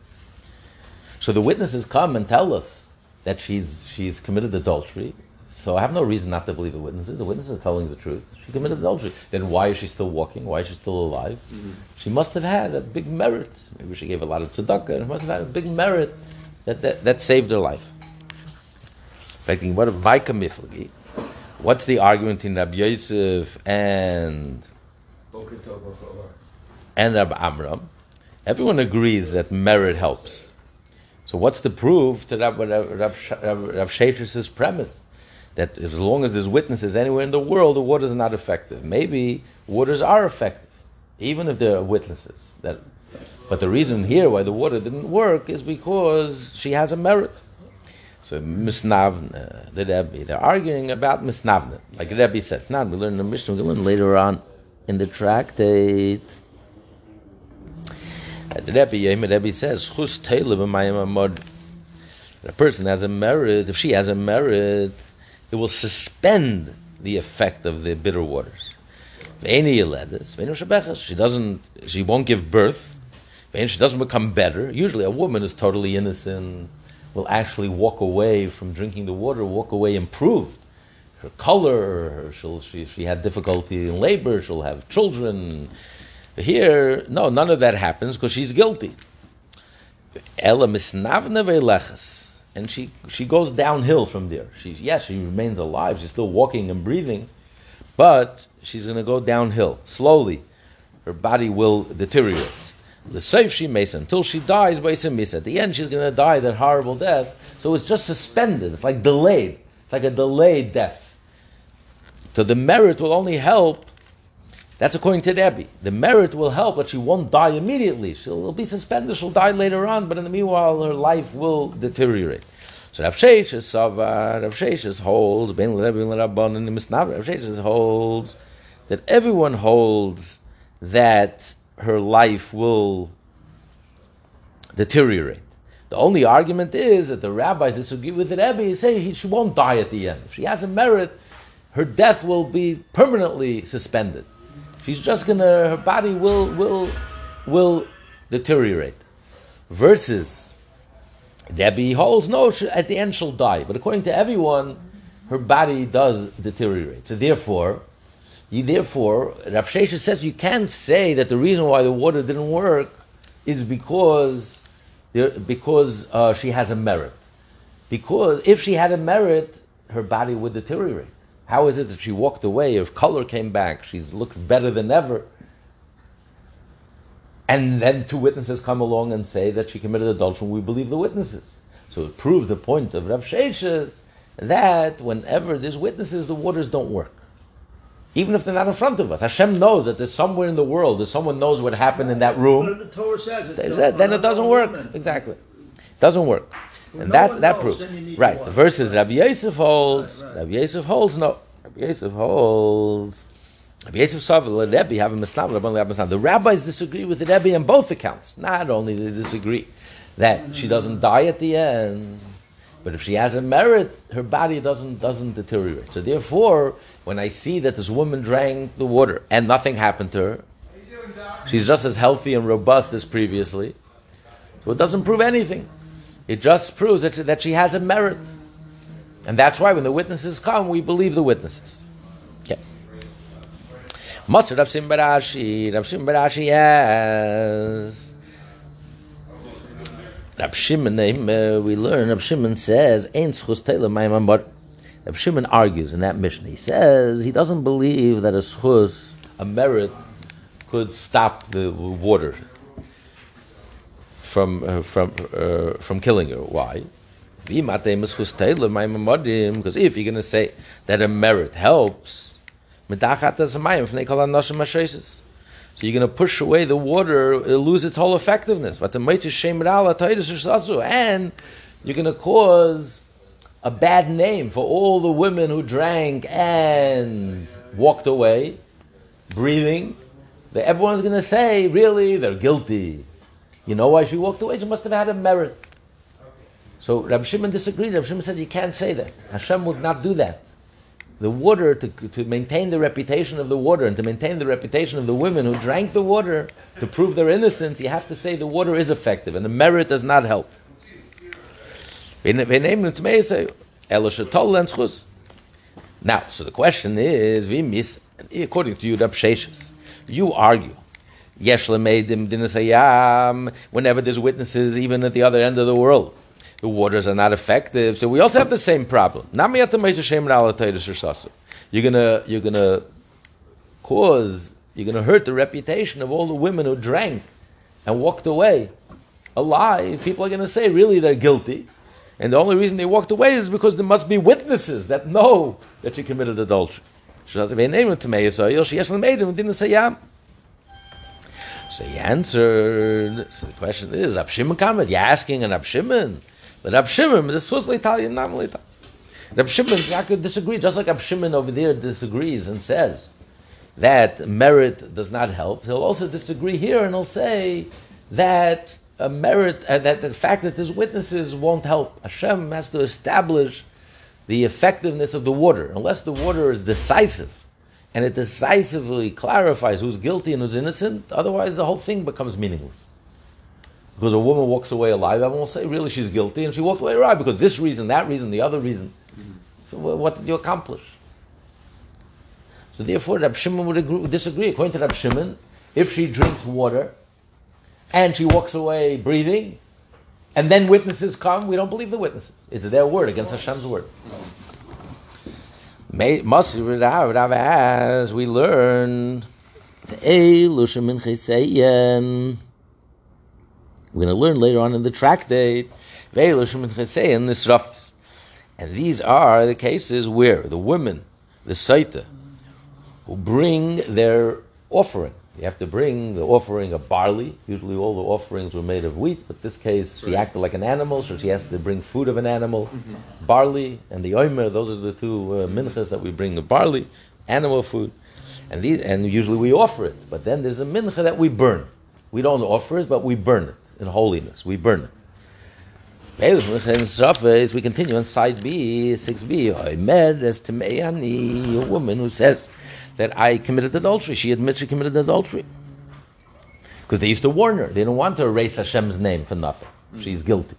[1.19, 2.91] So the witnesses come and tell us
[3.23, 5.13] that she's, she's committed adultery.
[5.47, 7.17] So I have no reason not to believe the witnesses.
[7.17, 8.23] The witnesses are telling the truth.
[8.45, 9.11] She committed adultery.
[9.29, 10.45] Then why is she still walking?
[10.45, 11.39] Why is she still alive?
[11.49, 11.71] Mm-hmm.
[11.97, 13.51] She must have had a big merit.
[13.79, 14.99] Maybe she gave a lot of tzedakah.
[14.99, 16.13] She must have had a big merit
[16.65, 17.83] that, that, that saved her life
[19.49, 20.89] expecting what Vaika Miflagi.
[21.57, 24.61] What's the argument in Rabbi Yosef and
[26.95, 27.89] and Rabbi Amram?
[28.45, 30.51] Everyone agrees that merit helps.
[31.25, 33.87] So what's the proof to Rabbi, Rabbi
[34.55, 35.01] premise?
[35.55, 38.83] That as long as there's witnesses anywhere in the world, the waters are not effective.
[38.83, 40.69] Maybe waters are effective,
[41.17, 42.53] even if there are witnesses.
[42.61, 42.81] That,
[43.49, 47.33] but the reason here why the water didn't work is because she has a merit.
[48.29, 51.79] So Misnavna, uh, the Rebbe, they're arguing about Misnavna.
[51.97, 54.39] Like Rebbe said, now we learn the Mishnah, we learn later on
[54.87, 56.37] in the tractate.
[58.53, 61.31] The Rebbe, the Rebbe says, Chus a
[62.55, 64.91] person has a merit, if she has a merit,
[65.49, 68.75] it will suspend the effect of the bitter waters.
[69.41, 72.95] She doesn't, she won't give birth.
[73.55, 74.69] She doesn't become better.
[74.69, 76.69] Usually a woman is totally innocent
[77.19, 80.57] will actually walk away from drinking the water, walk away improved.
[81.21, 85.67] Her color, she'll, she, she had difficulty in labor, she'll have children.
[86.37, 88.95] Here, no, none of that happens because she's guilty.
[90.37, 92.37] Ella misnavne ve'leches.
[92.55, 94.47] And she, she goes downhill from there.
[94.61, 97.27] She, yes, she remains alive, she's still walking and breathing,
[97.97, 100.41] but she's going to go downhill slowly.
[101.03, 102.58] Her body will deteriorate.
[103.07, 105.33] The safe she makes until she dies by miss.
[105.33, 107.35] At the end, she's going to die that horrible death.
[107.59, 108.73] So it's just suspended.
[108.73, 109.59] It's like delayed.
[109.83, 111.17] It's like a delayed death.
[112.33, 113.85] So the merit will only help.
[114.77, 115.65] That's according to Rebbe.
[115.81, 118.13] The merit will help, but she won't die immediately.
[118.13, 119.17] She'll be suspended.
[119.17, 122.45] She'll die later on, but in the meanwhile, her life will deteriorate.
[122.91, 128.35] So Rav Sheshes Savar, Rav Sheshes holds, Ben Rebbe Rabban and Rav Sheshes holds
[128.87, 130.39] that everyone holds
[130.81, 133.09] that her life will
[134.75, 135.39] deteriorate.
[135.89, 139.77] The only argument is that the rabbis disagree with the Rebbe, say she won't die
[139.77, 140.21] at the end.
[140.25, 141.11] If she has a merit,
[141.71, 144.25] her death will be permanently suspended.
[144.83, 146.89] She's just gonna, her body will, will,
[147.47, 147.87] will
[148.29, 148.95] deteriorate.
[149.69, 150.53] Versus
[151.55, 152.51] Rebbe holds no.
[152.51, 153.63] She, at the end, she'll die.
[153.63, 154.77] But according to everyone,
[155.29, 157.07] her body does deteriorate.
[157.07, 157.81] So therefore,
[158.49, 162.49] you therefore, Rav Shesha says you can't say that the reason why the water didn't
[162.49, 162.91] work
[163.45, 164.67] is because
[165.13, 167.13] there, because uh, she has a merit.
[167.89, 169.57] Because if she had a merit,
[169.89, 171.07] her body would deteriorate.
[171.45, 172.75] How is it that she walked away?
[172.75, 173.83] Her color came back.
[173.83, 175.25] She's looked better than ever.
[177.47, 180.47] And then two witnesses come along and say that she committed adultery.
[180.47, 181.55] We believe the witnesses.
[181.89, 183.97] So it proves the point of Rav Sheshes
[184.37, 187.13] that whenever there's witnesses, the waters don't work.
[188.15, 189.21] Even if they're not in front of us.
[189.21, 192.37] Hashem knows that there's somewhere in the world, that someone knows what happened in that
[192.37, 192.77] room.
[192.79, 194.71] The Torah says, it's Then then it doesn't work.
[194.71, 194.89] women.
[194.93, 195.35] Exactly.
[195.99, 196.51] Doesn't work.
[196.91, 197.79] When And no that, that knows, proves.
[197.79, 198.43] then you need Right.
[198.43, 200.23] The verse is Rabbi Yosef holds.
[200.23, 200.37] Right, right.
[200.37, 201.17] Rabbi Yosef holds.
[201.17, 201.37] No.
[201.63, 203.27] Rabbi Yosef holds.
[203.85, 206.09] Rabbi Yosef Savel, the Rebbe, have a misnah, Rabbi have a misnah.
[206.09, 208.37] The rabbis disagree with the Rebbe on both accounts.
[208.37, 209.67] Not only do they disagree
[210.17, 212.19] that she doesn't die at the end,
[212.83, 215.91] but if she has a merit, her body doesn't doesn't deteriorate.
[215.91, 220.19] So therefore, when I see that this woman drank the water and nothing happened to
[220.19, 220.43] her,
[221.47, 223.75] she's just as healthy and robust as previously.
[224.63, 225.67] So it doesn't prove anything.
[226.27, 228.17] It just proves that she, that she has a merit.
[229.25, 231.89] And that's why when the witnesses come, we believe the witnesses.
[232.43, 232.59] Okay.
[234.27, 238.08] Rav Sim Rav Sim yes.
[240.39, 243.61] Rav Shimon, uh, we learn, Rav Shimon says, Ein schus
[244.25, 244.43] bar.
[245.05, 246.47] Rav Shimon argues in that Mishnah.
[246.47, 249.91] He says he doesn't believe that a schus, a merit,
[250.69, 252.35] could stop the water
[254.21, 256.37] from uh, from uh, from killing her.
[256.37, 256.83] Why?
[257.45, 257.87] Because
[259.75, 260.51] if you're going to say
[260.85, 262.37] that a merit helps,
[265.79, 268.77] so you're going to push away the water, it'll lose its whole effectiveness.
[268.77, 268.99] But the
[270.83, 271.31] and
[271.85, 272.99] you're going to cause
[273.63, 278.57] a bad name for all the women who drank and walked away,
[279.29, 279.95] breathing.
[280.51, 283.05] That everyone's going to say, really, they're guilty.
[283.65, 284.59] You know why she walked away?
[284.59, 285.57] She must have had a merit.
[286.81, 287.93] So Rabbi Shimon disagrees.
[287.93, 289.13] Rabbi Shimon says you can't say that.
[289.31, 290.43] Hashem would not do that.
[291.19, 294.97] The water, to, to maintain the reputation of the water and to maintain the reputation
[294.97, 296.47] of the women who drank the water,
[296.79, 299.89] to prove their innocence, you have to say the water is effective and the merit
[299.89, 300.49] does not help.
[306.01, 307.99] Now, so the question is, we miss,
[308.33, 309.71] according to you, Rabbi Sheshes,
[310.07, 310.75] you argue.
[313.71, 316.13] Whenever there's witnesses, even at the other end of the world,
[316.61, 317.97] the waters are not effective.
[317.97, 319.27] So we also have the same problem.
[321.71, 322.81] You're gonna you're gonna
[323.83, 327.23] cause you're gonna hurt the reputation of all the women who drank
[327.85, 328.69] and walked away
[329.37, 330.01] alive.
[330.03, 331.67] People are gonna say really they're guilty.
[332.19, 335.57] And the only reason they walked away is because there must be witnesses that know
[335.83, 336.83] that she committed adultery.
[341.69, 343.31] So he answered.
[343.31, 344.57] So the question is, Rab Shimon?
[344.89, 345.63] You're asking an Rab
[346.61, 348.51] but Rab Shimon, this was Italian, not Italian.
[349.35, 353.13] Rab Shimon could disagree, just like Rab Shimon over there disagrees and says
[353.77, 355.65] that merit does not help.
[355.65, 357.67] He'll also disagree here, and he'll say
[358.11, 362.01] that a merit, uh, that the fact that there's witnesses won't help.
[362.01, 363.63] Hashem has to establish
[364.27, 367.39] the effectiveness of the water, unless the water is decisive
[367.93, 372.88] and it decisively clarifies who's guilty and who's innocent, otherwise the whole thing becomes meaningless.
[373.99, 376.79] Because a woman walks away alive, everyone will say, really, she's guilty, and she walked
[376.79, 378.93] away alive because this reason, that reason, the other reason.
[379.67, 380.81] So what did you accomplish?
[382.71, 384.47] So therefore, Rab Shimon would, agree, disagree.
[384.47, 385.37] According to Rab Shimon,
[385.75, 386.93] if she drinks water
[387.91, 389.59] and she walks away breathing,
[390.33, 392.47] and then witnesses come, we don't believe the witnesses.
[392.49, 393.83] It's their word against Hashem's word.
[395.91, 399.25] Must Rav as we learn.
[403.93, 405.69] We're going to learn later on in the tractate
[406.13, 407.91] min Cheseyen Nisrafis.
[408.57, 411.03] And these are the cases where the women,
[411.45, 412.05] the Saita,
[413.07, 415.13] who bring their offering.
[415.37, 417.37] You have to bring the offering of barley.
[417.47, 420.63] Usually all the offerings were made of wheat, but this case she acted like an
[420.63, 422.69] animal, so she has to bring food of an animal.
[423.21, 426.87] Barley and the oimer, those are the two uh, minchas that we bring of barley,
[427.29, 427.91] animal food.
[428.51, 431.67] And, these, and usually we offer it, but then there's a mincha that we burn.
[432.11, 434.45] We don't offer it, but we burn it in holiness.
[434.45, 434.89] We burn it.
[436.21, 439.53] In Surface, we continue on side B, 6b.
[439.55, 442.49] Oimer as Timeyani, a woman who says
[442.97, 444.15] that I committed adultery.
[444.15, 445.45] She admits she committed adultery.
[446.81, 447.67] Because they used to warn her.
[447.67, 449.69] They didn't want to erase Hashem's name for nothing.
[449.99, 450.57] She's guilty.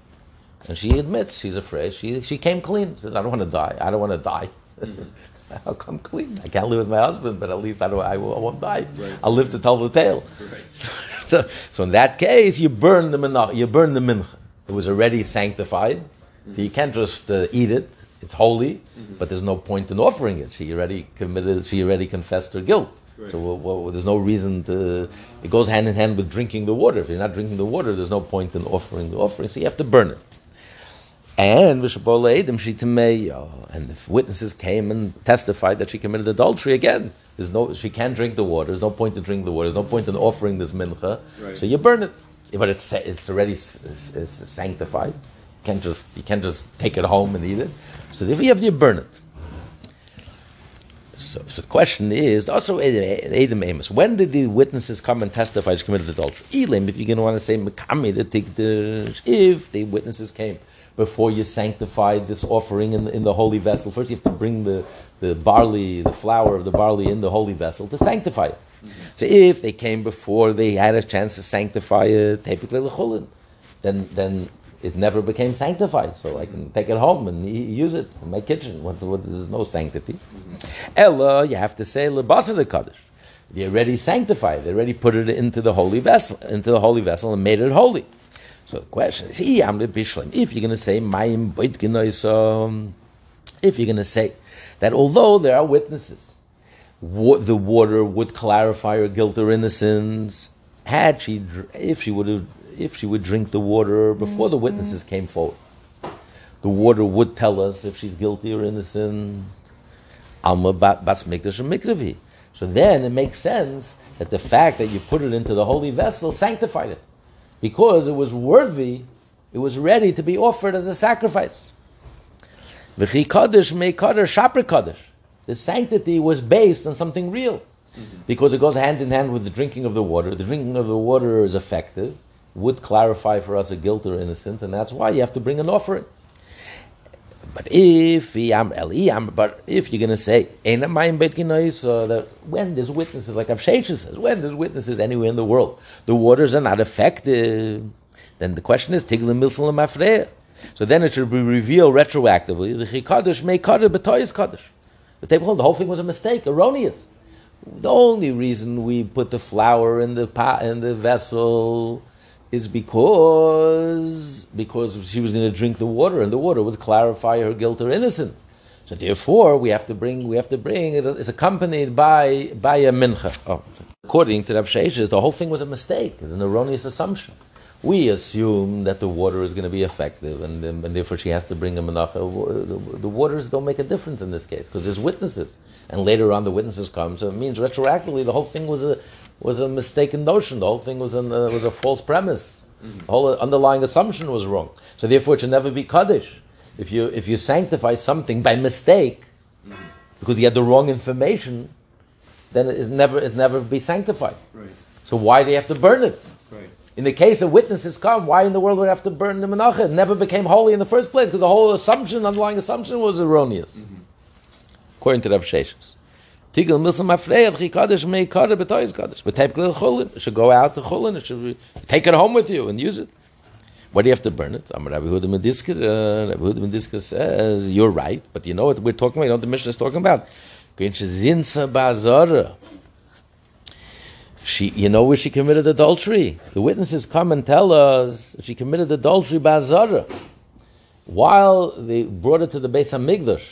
[0.67, 1.93] And she admits she's afraid.
[1.93, 2.95] She, she came clean.
[2.95, 3.77] She said, I don't want to die.
[3.81, 4.49] I don't want to die.
[4.81, 5.03] Mm-hmm.
[5.67, 6.39] I'll come clean.
[6.45, 8.87] I can't live with my husband, but at least I, don't, I won't die.
[8.97, 9.13] Right.
[9.23, 10.23] I'll live to tell the tale.
[10.41, 10.91] Right.
[11.31, 14.37] So, so in that case, you burn the mincha, you burn the mincha.
[14.69, 16.01] It was already sanctified,
[16.53, 17.89] so you can't just uh, eat it.
[18.23, 18.81] It's holy,
[19.19, 20.53] but there's no point in offering it.
[20.53, 21.65] She already committed.
[21.65, 22.91] She already confessed her guilt.
[23.17, 23.31] Right.
[23.33, 25.09] So well, well, there's no reason to.
[25.43, 27.01] It goes hand in hand with drinking the water.
[27.01, 29.49] If you're not drinking the water, there's no point in offering the offering.
[29.49, 30.19] So you have to burn it.
[31.41, 33.33] And tameyo.
[33.33, 37.89] Oh, and if witnesses came and testified that she committed adultery again, there's no she
[37.89, 38.73] can't drink the water.
[38.73, 39.71] There's no point in drinking the water.
[39.71, 41.19] There's no point in offering this mincha.
[41.41, 41.57] Right.
[41.59, 42.13] So you burn it.
[42.53, 45.15] But it's it's already it's, it's sanctified.
[45.15, 47.71] You can't just you can't just take it home and eat it.
[48.13, 49.21] So if you have to burn it.
[51.17, 53.91] So, so the question is also Adam Amos.
[53.91, 56.65] When did the witnesses come and testify she committed adultery?
[56.65, 58.47] Elim, if you're going to want to say Mekami, the tik-
[59.27, 60.59] if the witnesses came
[61.05, 64.39] before you sanctify this offering in the, in the holy vessel, first you have to
[64.43, 64.85] bring the,
[65.21, 68.59] the barley, the flour of the barley in the holy vessel to sanctify it.
[69.17, 73.25] So if they came before they had a chance to sanctify it, typically lechulin,
[73.81, 74.51] then then
[74.83, 76.17] it never became sanctified.
[76.23, 77.49] So I can take it home and
[77.85, 78.83] use it in my kitchen.
[78.83, 80.19] What, what, there's no sanctity.
[80.97, 83.01] Ella, you have to say lebasa the kaddish.
[83.51, 84.65] They already sanctified.
[84.65, 87.73] They already put it into the holy vessel, into the holy vessel, and made it
[87.73, 88.05] holy.
[88.71, 91.57] So the question is, "Hi, am le bishlim." if you're going to say mayim
[93.63, 94.33] if you're going to say
[94.79, 96.37] that although there are witnesses,
[97.03, 100.51] the water would clarify her guilt or innocence,
[100.85, 101.43] had she,
[101.75, 102.47] if she would have,
[102.79, 104.67] if she would drink the water before the mm-hmm.
[104.67, 105.57] witnesses came forward,
[106.63, 109.43] the water would tell us if she's guilty or innocent.
[110.45, 112.17] Alma bas mikdash and.
[112.53, 115.91] So then it makes sense that the fact that you put it into the holy
[115.91, 117.01] vessel sanctified it,
[117.61, 119.03] because it was worthy,
[119.53, 121.73] it was ready to be offered as a sacrifice.
[122.99, 125.03] V'chi kaddish me kaddish shaper kaddish.
[125.47, 128.19] The sanctity was based on something real, mm-hmm.
[128.27, 130.35] because it goes hand in hand with the drinking of the water.
[130.35, 132.17] The drinking of the water is effective,
[132.55, 135.61] would clarify for us a guilt or innocence, and that's why you have to bring
[135.61, 136.05] an offering.
[137.53, 144.19] But if but if you're going to say that when there's witnesses, like Avshesha says,
[144.19, 147.83] when there's witnesses anywhere in the world, the waters are not effective.
[148.39, 150.29] Then the question is tiglim milsalam.
[150.75, 152.79] So then it should be revealed retroactively.
[152.79, 154.65] The chikadosh may kaddish betoyis kaddish.
[155.21, 157.07] The table hold the whole thing was a mistake, erroneous.
[157.67, 162.03] The only reason we put the flour in the pot in the vessel
[162.53, 167.41] is because because she was going to drink the water, and the water would clarify
[167.41, 168.45] her guilt or innocence.
[168.87, 172.77] So therefore, we have to bring we have to bring it is accompanied by by
[172.77, 173.39] a mincha.
[173.47, 173.63] Oh,
[174.03, 176.17] according to Rav Sheshes, the whole thing was a mistake.
[176.21, 177.35] It's an erroneous assumption.
[177.83, 181.45] We assume that the water is going to be effective, and, and therefore she has
[181.45, 182.15] to bring a menacha.
[182.15, 185.57] The, the waters don't make a difference in this case because there's witnesses,
[185.89, 187.17] and later on the witnesses come.
[187.17, 188.99] So it means retroactively the whole thing was a
[189.41, 190.61] was a mistaken notion.
[190.61, 192.61] The whole thing was an, uh, was a false premise.
[192.85, 192.99] Mm-hmm.
[192.99, 194.71] The whole underlying assumption was wrong.
[194.97, 196.41] So therefore, it should never be kaddish.
[196.79, 199.23] If you if you sanctify something by mistake
[199.67, 199.83] mm-hmm.
[200.21, 201.69] because you had the wrong information,
[202.53, 204.37] then it never it never be sanctified.
[204.55, 204.71] Right,
[205.05, 206.19] So why do you have to burn it?
[206.51, 206.71] right.
[206.97, 209.41] In the case of witnesses come, why in the world would I have to burn
[209.41, 209.87] the menacha?
[209.87, 213.21] It never became holy in the first place because the whole assumption, underlying assumption, was
[213.21, 213.77] erroneous.
[213.77, 213.97] Mm-hmm.
[214.99, 215.95] According to Rav Sheshes.
[216.53, 219.23] Tigel milsam afreyat chikadosh mei kader b'toyis kadosh.
[219.23, 220.15] But type glil chulin.
[220.17, 221.17] It should go out to chulin.
[221.17, 223.09] It should take it home with you and use it.
[223.93, 224.65] Why do you have to burn it?
[224.73, 225.75] I'm Rabbi Huda Medisker.
[225.75, 229.25] Uh, Rabbi Huda Medisker says you're right, but you know what we're talking about.
[229.25, 230.29] You know what the Mishnah is talking about.
[234.45, 236.39] She, you know where she committed adultery.
[236.53, 240.09] The witnesses come and tell us she committed adultery bazara.
[241.11, 243.43] While they brought her to the Beis Hamikdash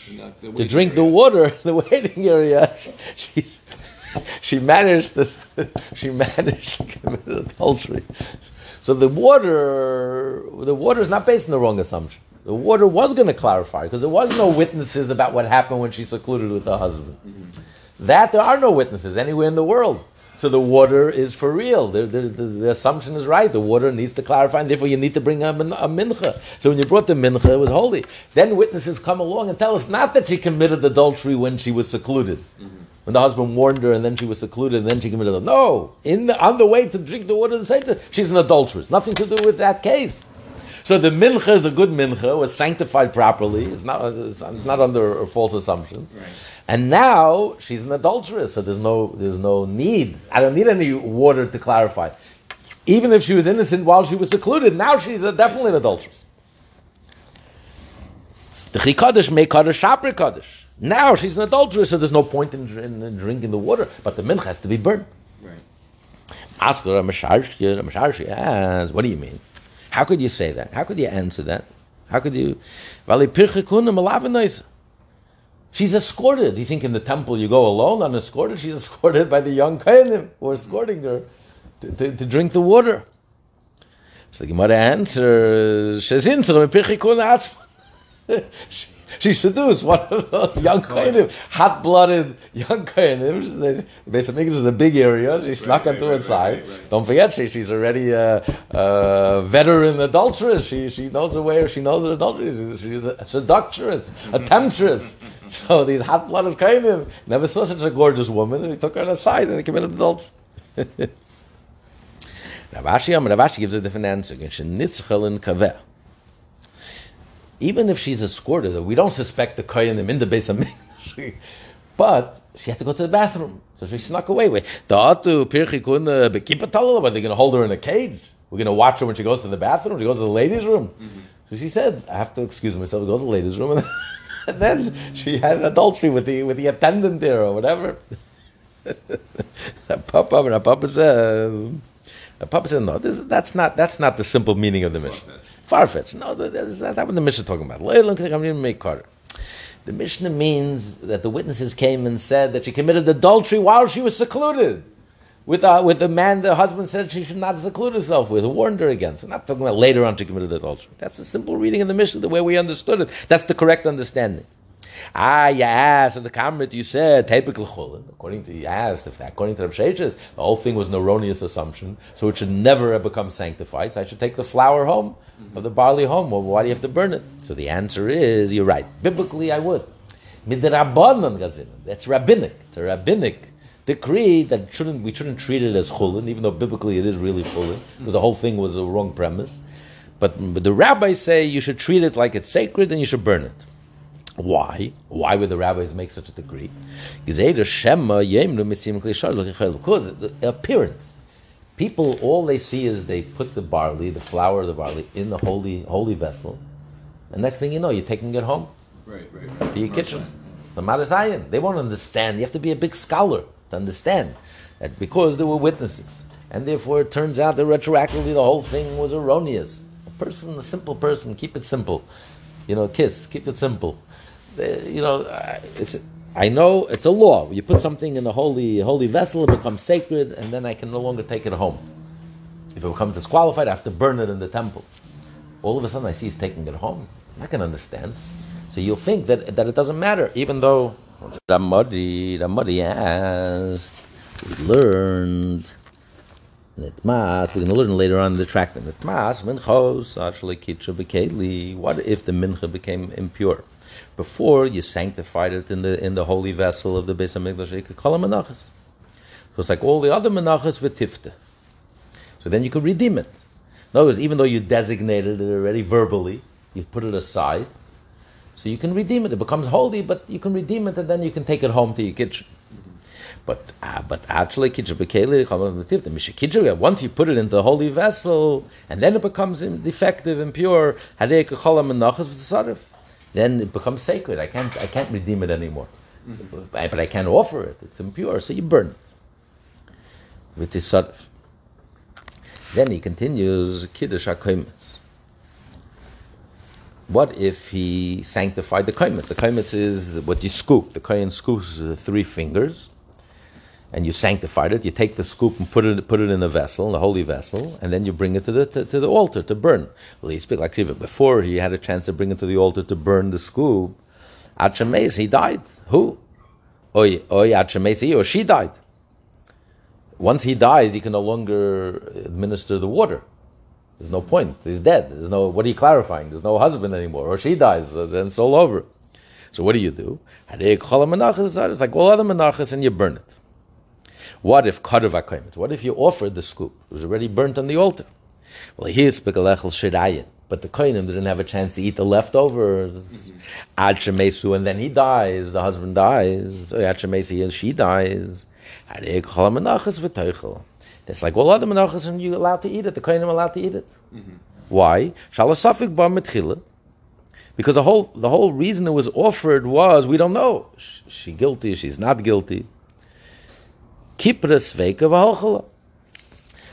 [0.57, 1.13] to drink the area.
[1.13, 2.73] water, the waiting area,
[3.17, 3.63] she's,
[4.41, 5.25] she managed to,
[5.97, 8.05] she managed to commit adultery.
[8.81, 12.23] So the water, the water is not based on the wrong assumption.
[12.45, 15.91] The water was going to clarify because there was no witnesses about what happened when
[15.91, 17.17] she secluded with her husband.
[17.99, 20.05] That there are no witnesses anywhere in the world.
[20.39, 21.89] So the water is for real.
[21.89, 23.53] The, the, the, the assumption is right.
[23.53, 26.41] The water needs to clarify, and therefore you need to bring a, min- a mincha.
[26.61, 28.05] So when you brought the mincha, it was holy.
[28.35, 31.91] Then witnesses come along and tell us not that she committed adultery when she was
[31.91, 32.39] secluded.
[32.39, 32.77] Mm-hmm.
[33.03, 35.47] When the husband warned her and then she was secluded and then she committed adultery.
[35.47, 38.37] No, in the, on the way to drink the water of the Seder, she's an
[38.37, 38.91] adulteress.
[38.93, 40.25] Nothing to do with that case.
[40.89, 43.67] So the mincha is a good mincha, was sanctified properly.
[43.67, 46.15] It's not, it's not under false assumptions.
[46.15, 46.27] Right.
[46.67, 50.17] And now she's an adulteress, so there's no, there's no need.
[50.33, 52.09] I don't need any water to clarify.
[52.87, 56.25] Even if she was innocent while she was secluded, now she's a, definitely an adulteress.
[58.73, 60.67] The chikadish make kaddish shapri kaddish.
[60.81, 63.91] Now she's an adulteress, so there's no point in, in, in drinking the water.
[64.03, 65.05] But the mincha has to be burned.
[65.43, 65.59] Right.
[66.63, 69.39] Ask her, What do you mean?
[69.91, 70.73] How could you say that?
[70.73, 71.65] How could you answer that?
[72.11, 72.59] How could you?
[75.71, 76.59] She's escorted.
[76.59, 78.59] You think in the temple you go alone unescorted?
[78.59, 81.23] She's escorted by the young kohenim who are escorting her
[81.81, 83.05] to, to, to drink the water.
[84.31, 87.39] So the Gemara answers, "Shezin tzara pirche kuna.
[88.69, 93.59] She- She seduced one of those young kohenim, hot-blooded young kohenim.
[93.61, 95.43] The Beis Hamikdash is a big area.
[95.43, 96.61] She snuck right, onto right, her side.
[96.61, 96.91] right, right.
[96.91, 100.67] Don't forget, she, she's already a, a veteran adulteress.
[100.67, 102.51] She, she knows her way, she knows her adultery.
[102.53, 104.35] She's, she's a seductress, mm-hmm.
[104.35, 105.19] a temptress.
[105.49, 109.49] So these hot-blooded kohenim never saw such a gorgeous woman, and he took her aside
[109.49, 110.29] and he committed adultery.
[112.75, 114.35] Rav Ashi, Ravashi gives a different answer.
[114.37, 115.79] Nitzchel in kaveh.
[117.61, 121.35] Even if she's escorted, though, we don't suspect the kohenim in the Beis Hamikdash.
[121.97, 124.49] But she had to go to the bathroom, so she snuck away.
[124.49, 128.21] Wait, Da'atu pirchi kun bekipatalala, but they're going to hold her in a cage.
[128.51, 129.99] We're going to watch her when she goes to the bathroom.
[129.99, 130.89] She goes to the ladies' room.
[130.89, 131.21] Mm-hmm.
[131.47, 133.83] So she said, "I have to excuse myself to go to the ladies' room."
[134.49, 137.99] And then she had an adultery with the with the attendant there or whatever.
[140.07, 141.71] Papa, and Papa says,
[142.49, 145.38] Papa said, "No, this, that's not that's not the simple meaning of the Mishnah.
[145.69, 146.15] Far fetched.
[146.15, 147.81] No, that's not what the Mishnah is talking about.
[149.85, 154.01] The Mishnah means that the witnesses came and said that she committed adultery while she
[154.01, 154.83] was secluded.
[155.45, 158.81] With, uh, with the man the husband said she should not seclude herself with, warned
[158.81, 159.25] her against.
[159.25, 160.91] We're not talking about later on she committed adultery.
[160.97, 163.27] That's a simple reading of the Mishnah, the way we understood it.
[163.29, 164.47] That's the correct understanding.
[165.15, 168.09] Ah, you asked, the Kamrit, you said, typical chulin.
[168.09, 170.95] According to, you asked, if that, according to Rav Sheshes, the whole thing was an
[170.95, 174.85] erroneous assumption, so it should never have become sanctified, so I should take the flour
[174.85, 175.17] home,
[175.55, 177.23] of the barley home, well, why do you have to burn it?
[177.43, 178.87] So the answer is, you're right.
[179.03, 179.85] Biblically, I would.
[180.47, 181.67] Midrabanan gazin.
[181.85, 182.57] That's rabbinic.
[182.69, 183.49] It's a rabbinic
[183.87, 187.43] decree that shouldn't we shouldn't treat it as chulin, even though biblically it is really
[187.43, 189.61] chulin, because the whole thing was a wrong premise.
[190.21, 193.23] But, but the rabbis say you should treat it like it's sacred and you should
[193.23, 193.65] burn it.
[194.39, 194.93] Why?
[195.09, 196.71] Why would the rabbis make such a decree?
[197.25, 197.39] Because
[200.17, 201.15] the appearance.
[201.77, 205.31] People, all they see is they put the barley, the flour of the barley, in
[205.31, 206.59] the holy holy vessel,
[207.33, 208.69] and next thing you know, you're taking it home
[209.07, 209.73] Right, right, right.
[209.75, 210.27] to your kitchen.
[210.75, 212.37] The Marasayan, they won't understand.
[212.37, 214.35] You have to be a big scholar to understand
[214.79, 218.99] that because there were witnesses, and therefore it turns out that retroactively the whole thing
[218.99, 219.83] was erroneous.
[220.07, 222.05] A person, a simple person, keep it simple.
[222.69, 223.99] You know, kiss, keep it simple.
[224.59, 225.17] The- you know,
[225.77, 225.95] it's.
[226.37, 227.51] I know it's a law.
[227.51, 230.91] You put something in a holy holy vessel, it becomes sacred, and then I can
[230.91, 231.79] no longer take it home.
[232.77, 234.85] If it becomes disqualified, I have to burn it in the temple.
[235.63, 237.09] All of a sudden, I see he's taking it home.
[237.41, 238.15] I can understand.
[238.71, 240.95] So you'll think that, that it doesn't matter, even though
[241.49, 243.95] Ramadi, Ramadi asked,
[244.47, 245.73] we learned
[246.79, 251.75] Nitmas, we're going to learn later on in the tract Nitmas, Minchos, actually Kitcha Bekeli.
[251.75, 253.65] What if the Mincha became impure?
[254.19, 257.83] Before you sanctified it in the in the holy vessel of the Beis Hamikdash, you
[257.83, 258.67] could call it menachas.
[259.55, 261.31] So it's like all the other menachas with tifta.
[262.41, 263.29] So then you could redeem it.
[263.29, 266.43] In other words, even though you designated it already verbally,
[266.75, 267.67] you put it aside,
[268.57, 269.33] so you can redeem it.
[269.33, 271.95] It becomes holy, but you can redeem it, and then you can take it home
[271.95, 272.49] to your kitchen.
[273.47, 274.71] But uh, but actually.
[274.71, 274.91] Once
[277.05, 282.98] you put it into the holy vessel, and then it becomes defective, menachas v'tzarif.
[283.35, 284.39] Then it becomes sacred.
[284.39, 285.89] I can't I can't redeem it anymore.
[286.29, 286.67] Mm-hmm.
[286.73, 287.79] But but I can't offer it.
[287.83, 289.15] It's impure, so you burn it
[290.57, 291.27] with the sarif.
[292.75, 294.99] Then he continues kiddush hakoimitz.
[297.09, 299.29] What if he sanctified the kaimitz?
[299.29, 300.93] The kaimitz is what you scoop.
[300.93, 302.91] The kohen scoops three fingers,
[303.93, 304.85] and you sanctified it.
[304.85, 307.79] You take the scoop and put it put it in a vessel, the holy vessel,
[307.81, 309.89] and then you bring it to the to, to the altar to burn.
[310.21, 310.95] Well, he speak like Shiva.
[310.95, 313.99] Before he had a chance to bring it to the altar to burn the scoop,
[314.59, 315.63] Achames, he died.
[315.87, 316.19] Who?
[316.95, 318.73] Oy, oy, Achames, he or she died.
[320.19, 323.23] Once he dies, he can no longer administer the water.
[323.99, 324.57] There's no point.
[324.65, 325.11] He's dead.
[325.11, 325.49] There's no.
[325.49, 326.31] What are you clarifying?
[326.31, 327.91] There's no husband anymore, or she dies.
[327.91, 328.85] So then it's all over.
[329.51, 330.21] So what do you do?
[330.51, 333.38] It's like all other menachas, and you burn it.
[334.43, 336.73] What if kadav What if you offered the scoop?
[336.91, 338.07] It was already burnt on the altar.
[338.77, 340.27] Well, here's begalechel shirayin.
[340.49, 343.33] But the kohenim didn't have a chance to eat the leftovers.
[343.33, 343.39] Mm-hmm.
[343.77, 345.53] Ad shemesu, and then he dies.
[345.53, 346.73] The husband dies.
[346.73, 348.47] Oh, Ad shemesi, and she dies.
[348.91, 350.63] Harei kol menachas v'toichel.
[351.07, 352.95] It's like all other menachas, and you're allowed to eat it.
[352.95, 353.87] The kohenim are allowed to eat it.
[354.15, 354.37] Mm-hmm.
[354.69, 355.13] Why?
[355.33, 356.61] Shalasafik bar mitchila.
[357.57, 360.69] Because the whole the whole reason it was offered was we don't know.
[360.77, 362.65] Sh- She guilty, she's not guilty.
[364.19, 365.65] Kipra sveika v'halchala.